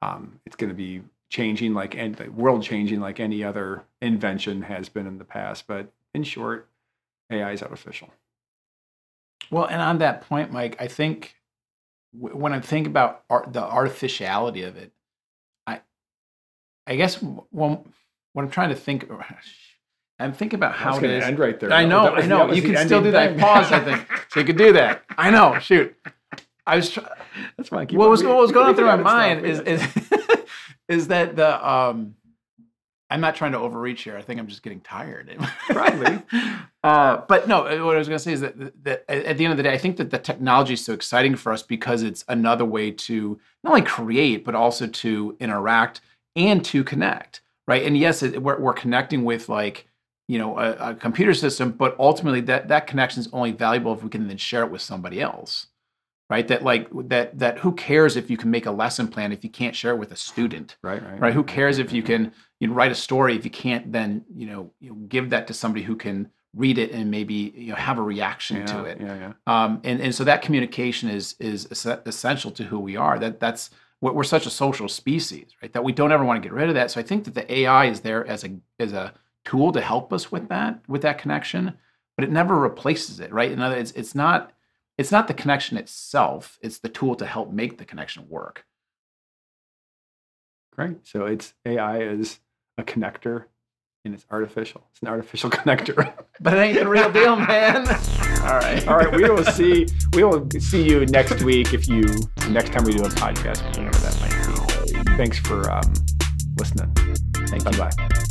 Um, 0.02 0.40
it's 0.48 0.56
going 0.56 0.72
to 0.72 0.76
be 0.76 1.04
changing 1.30 1.76
like 1.76 1.96
any 1.96 2.30
world 2.30 2.64
changing 2.64 3.00
like 3.02 3.20
any 3.20 3.44
other 3.44 3.84
invention 4.02 4.64
has 4.64 4.90
been 4.90 5.06
in 5.06 5.20
the 5.20 5.26
past. 5.26 5.68
But 5.68 5.92
in 6.16 6.24
short, 6.24 6.70
AI 7.32 7.52
is 7.52 7.62
artificial. 7.64 8.10
well, 9.52 9.66
and 9.66 9.82
on 9.82 9.98
that 10.00 10.22
point, 10.22 10.52
Mike, 10.52 10.76
I 10.80 10.88
think 10.88 11.36
w- 12.20 12.36
when 12.36 12.54
I 12.54 12.60
think 12.60 12.88
about 12.88 13.24
art, 13.30 13.54
the 13.54 13.62
artificiality 13.64 14.64
of 14.64 14.78
it, 14.78 14.92
I 15.68 15.82
I 16.88 16.96
guess 16.96 17.22
when 17.22 17.80
what 18.34 18.44
I'm 18.44 18.50
trying 18.50 18.70
to 18.70 18.76
think. 18.76 19.10
I'm 20.20 20.32
thinking 20.32 20.58
about 20.58 20.76
how 20.76 20.96
it 20.96 21.02
gonna 21.02 21.14
end 21.16 21.40
right 21.40 21.60
there. 21.60 21.74
I 21.74 21.86
know, 21.86 22.14
was- 22.14 22.24
I 22.24 22.28
know. 22.28 22.52
You 22.54 22.62
can 22.62 22.78
still 22.86 23.02
do 23.02 23.12
that 23.12 23.32
thing. 23.32 23.40
pause. 23.40 23.72
I 23.72 23.80
think 23.80 24.08
so. 24.30 24.40
You 24.40 24.46
could 24.46 24.58
do 24.58 24.72
that. 24.74 25.04
I 25.18 25.32
know. 25.32 25.58
Shoot. 25.60 25.96
I 26.66 26.78
was. 26.78 26.98
That's 27.58 27.70
fine. 27.70 27.88
What 27.90 28.10
was 28.10 28.24
what 28.24 28.38
was 28.38 28.52
going 28.52 28.68
on 28.68 28.76
through 28.76 28.86
my 28.86 28.96
mind 28.96 29.46
is 29.46 29.60
is 29.62 29.84
is 30.88 31.08
that 31.08 31.36
the 31.36 31.68
um. 31.68 32.16
I'm 33.14 33.22
not 33.22 33.36
trying 33.36 33.52
to 33.52 33.60
overreach 33.60 34.02
here. 34.02 34.18
I 34.18 34.24
think 34.24 34.40
I'm 34.40 34.48
just 34.48 34.64
getting 34.64 34.82
tired. 34.82 35.30
Probably. 35.70 36.20
Uh, 36.84 37.18
but 37.28 37.48
no, 37.48 37.60
uh, 37.68 37.86
what 37.86 37.96
I 37.96 38.00
was 38.00 38.08
going 38.08 38.18
to 38.18 38.24
say 38.24 38.34
is 38.34 38.42
that, 38.42 38.84
that 38.84 39.06
at 39.08 39.24
at 39.26 39.38
the 39.38 39.46
end 39.46 39.52
of 39.52 39.58
the 39.58 39.64
day, 39.64 39.72
I 39.72 39.78
think 39.78 39.98
that 39.98 40.10
the 40.10 40.18
technology 40.18 40.74
is 40.74 40.84
so 40.84 40.94
exciting 40.94 41.36
for 41.36 41.54
us 41.54 41.62
because 41.62 42.02
it's 42.02 42.26
another 42.28 42.66
way 42.66 42.90
to 42.92 43.40
not 43.64 43.70
only 43.74 43.84
create, 43.84 44.44
but 44.44 44.56
also 44.56 44.88
to 44.88 45.38
interact 45.40 46.02
and 46.36 46.66
to 46.66 46.84
connect, 46.84 47.42
right? 47.68 47.84
And 47.86 47.96
yes, 47.96 48.24
it, 48.24 48.42
we're, 48.42 48.60
we're 48.60 48.74
connecting 48.74 49.24
with 49.24 49.48
like, 49.48 49.88
you 50.28 50.40
know, 50.40 50.58
a, 50.58 50.72
a 50.92 50.96
computer 50.96 51.36
system, 51.36 51.72
but 51.72 51.96
ultimately 52.00 52.42
that, 52.42 52.68
that 52.70 52.88
connection 52.88 53.20
is 53.20 53.30
only 53.32 53.52
valuable 53.52 53.94
if 53.94 54.02
we 54.04 54.10
can 54.10 54.28
then 54.28 54.38
share 54.38 54.64
it 54.64 54.72
with 54.72 54.82
somebody 54.82 55.22
else, 55.22 55.68
right? 56.32 56.48
That 56.48 56.64
like, 56.64 56.88
that, 57.10 57.38
that 57.38 57.60
who 57.60 57.74
cares 57.74 58.16
if 58.18 58.32
you 58.32 58.38
can 58.38 58.50
make 58.50 58.66
a 58.66 58.72
lesson 58.72 59.08
plan 59.08 59.32
if 59.32 59.44
you 59.44 59.50
can't 59.52 59.76
share 59.76 59.92
it 59.92 59.98
with 59.98 60.12
a 60.12 60.16
student, 60.16 60.78
Right, 60.82 61.04
right. 61.04 61.20
right? 61.20 61.34
Who 61.34 61.44
cares 61.44 61.78
if 61.78 61.94
you 61.94 62.02
can 62.02 62.32
you 62.64 62.70
know, 62.70 62.74
write 62.76 62.92
a 62.94 62.96
story 62.96 63.36
if 63.36 63.44
you 63.44 63.52
can't 63.52 63.92
then 63.92 64.24
you 64.34 64.48
know, 64.48 64.72
you 64.80 64.90
know 64.90 64.96
give 65.08 65.30
that 65.32 65.48
to 65.48 65.54
somebody 65.54 65.84
who 65.84 65.98
can 65.98 66.30
read 66.56 66.78
it 66.78 66.92
and 66.92 67.12
maybe 67.12 67.52
you 67.56 67.70
know 67.70 67.76
have 67.76 67.98
a 67.98 68.02
reaction 68.02 68.58
Yeah, 68.58 68.66
to 68.68 68.86
it. 68.86 69.02
Yeah, 69.02 69.16
yeah. 69.16 69.34
Um, 69.48 69.82
and 69.84 70.00
and 70.00 70.16
so 70.16 70.24
that 70.24 70.42
communication 70.42 71.10
is 71.10 71.36
is 71.40 71.66
essential 72.06 72.52
to 72.52 72.64
who 72.64 72.80
we 72.80 72.96
are. 72.96 73.20
That 73.20 73.42
that's 73.42 73.70
what 74.00 74.16
we're 74.16 74.24
such 74.24 74.46
a 74.46 74.50
social 74.50 74.88
species, 74.88 75.48
right? 75.62 75.74
That 75.74 75.84
we 75.84 75.92
don't 75.92 76.14
ever 76.14 76.24
want 76.24 76.42
to 76.42 76.48
get 76.48 76.54
rid 76.54 76.70
of 76.70 76.76
that. 76.76 76.90
So 76.92 77.02
I 77.02 77.04
think 77.04 77.26
that 77.26 77.34
the 77.34 77.54
AI 77.54 77.86
is 77.86 78.00
there 78.00 78.26
as 78.26 78.46
a 78.46 78.52
as 78.80 78.94
a 78.94 79.14
tool 79.44 79.74
to 79.74 79.82
help 79.82 80.14
us 80.14 80.32
with 80.32 80.48
that 80.48 80.80
with 80.88 81.02
that 81.02 81.18
connection, 81.18 81.74
but 82.16 82.24
it 82.24 82.32
never 82.32 82.58
replaces 82.58 83.20
it, 83.20 83.34
right? 83.34 83.52
In 83.52 83.62
other, 83.62 83.76
it's 83.76 83.92
it's 83.92 84.16
not 84.16 84.54
it's 84.98 85.12
not 85.12 85.28
the 85.28 85.34
connection 85.34 85.78
itself. 85.78 86.58
It's 86.62 86.80
the 86.80 86.88
tool 86.88 87.16
to 87.16 87.26
help 87.26 87.52
make 87.52 87.78
the 87.78 87.86
connection 87.86 88.30
work. 88.30 88.66
Great. 90.72 91.06
So 91.06 91.26
it's 91.26 91.54
AI 91.66 92.00
is 92.00 92.40
a 92.78 92.84
connector 92.84 93.46
and 94.06 94.14
it's 94.14 94.26
artificial. 94.30 94.84
It's 94.92 95.02
an 95.02 95.08
artificial 95.08 95.50
connector. 95.58 96.14
But 96.40 96.58
it 96.58 96.62
ain't 96.62 96.80
the 96.80 96.88
real 96.88 97.12
deal, 97.12 97.36
man. 97.36 97.88
All 98.44 98.58
right. 98.60 98.88
All 98.88 98.98
right, 98.98 99.16
we 99.16 99.30
will 99.30 99.46
see 99.46 99.88
we 100.14 100.24
will 100.24 100.50
see 100.60 100.84
you 100.84 101.06
next 101.06 101.42
week 101.44 101.74
if 101.74 101.88
you 101.88 102.04
next 102.50 102.74
time 102.74 102.84
we 102.84 102.94
do 102.94 103.04
a 103.04 103.10
podcast, 103.10 103.64
whenever 103.78 103.98
that 104.00 104.20
might 104.20 105.06
be. 105.06 105.18
Thanks 105.18 105.40
for 105.40 105.72
um, 105.72 105.94
listening. 106.60 106.94
Thank 107.48 107.64
Bye 107.64 107.72
you. 107.72 107.78
bye. 107.78 108.23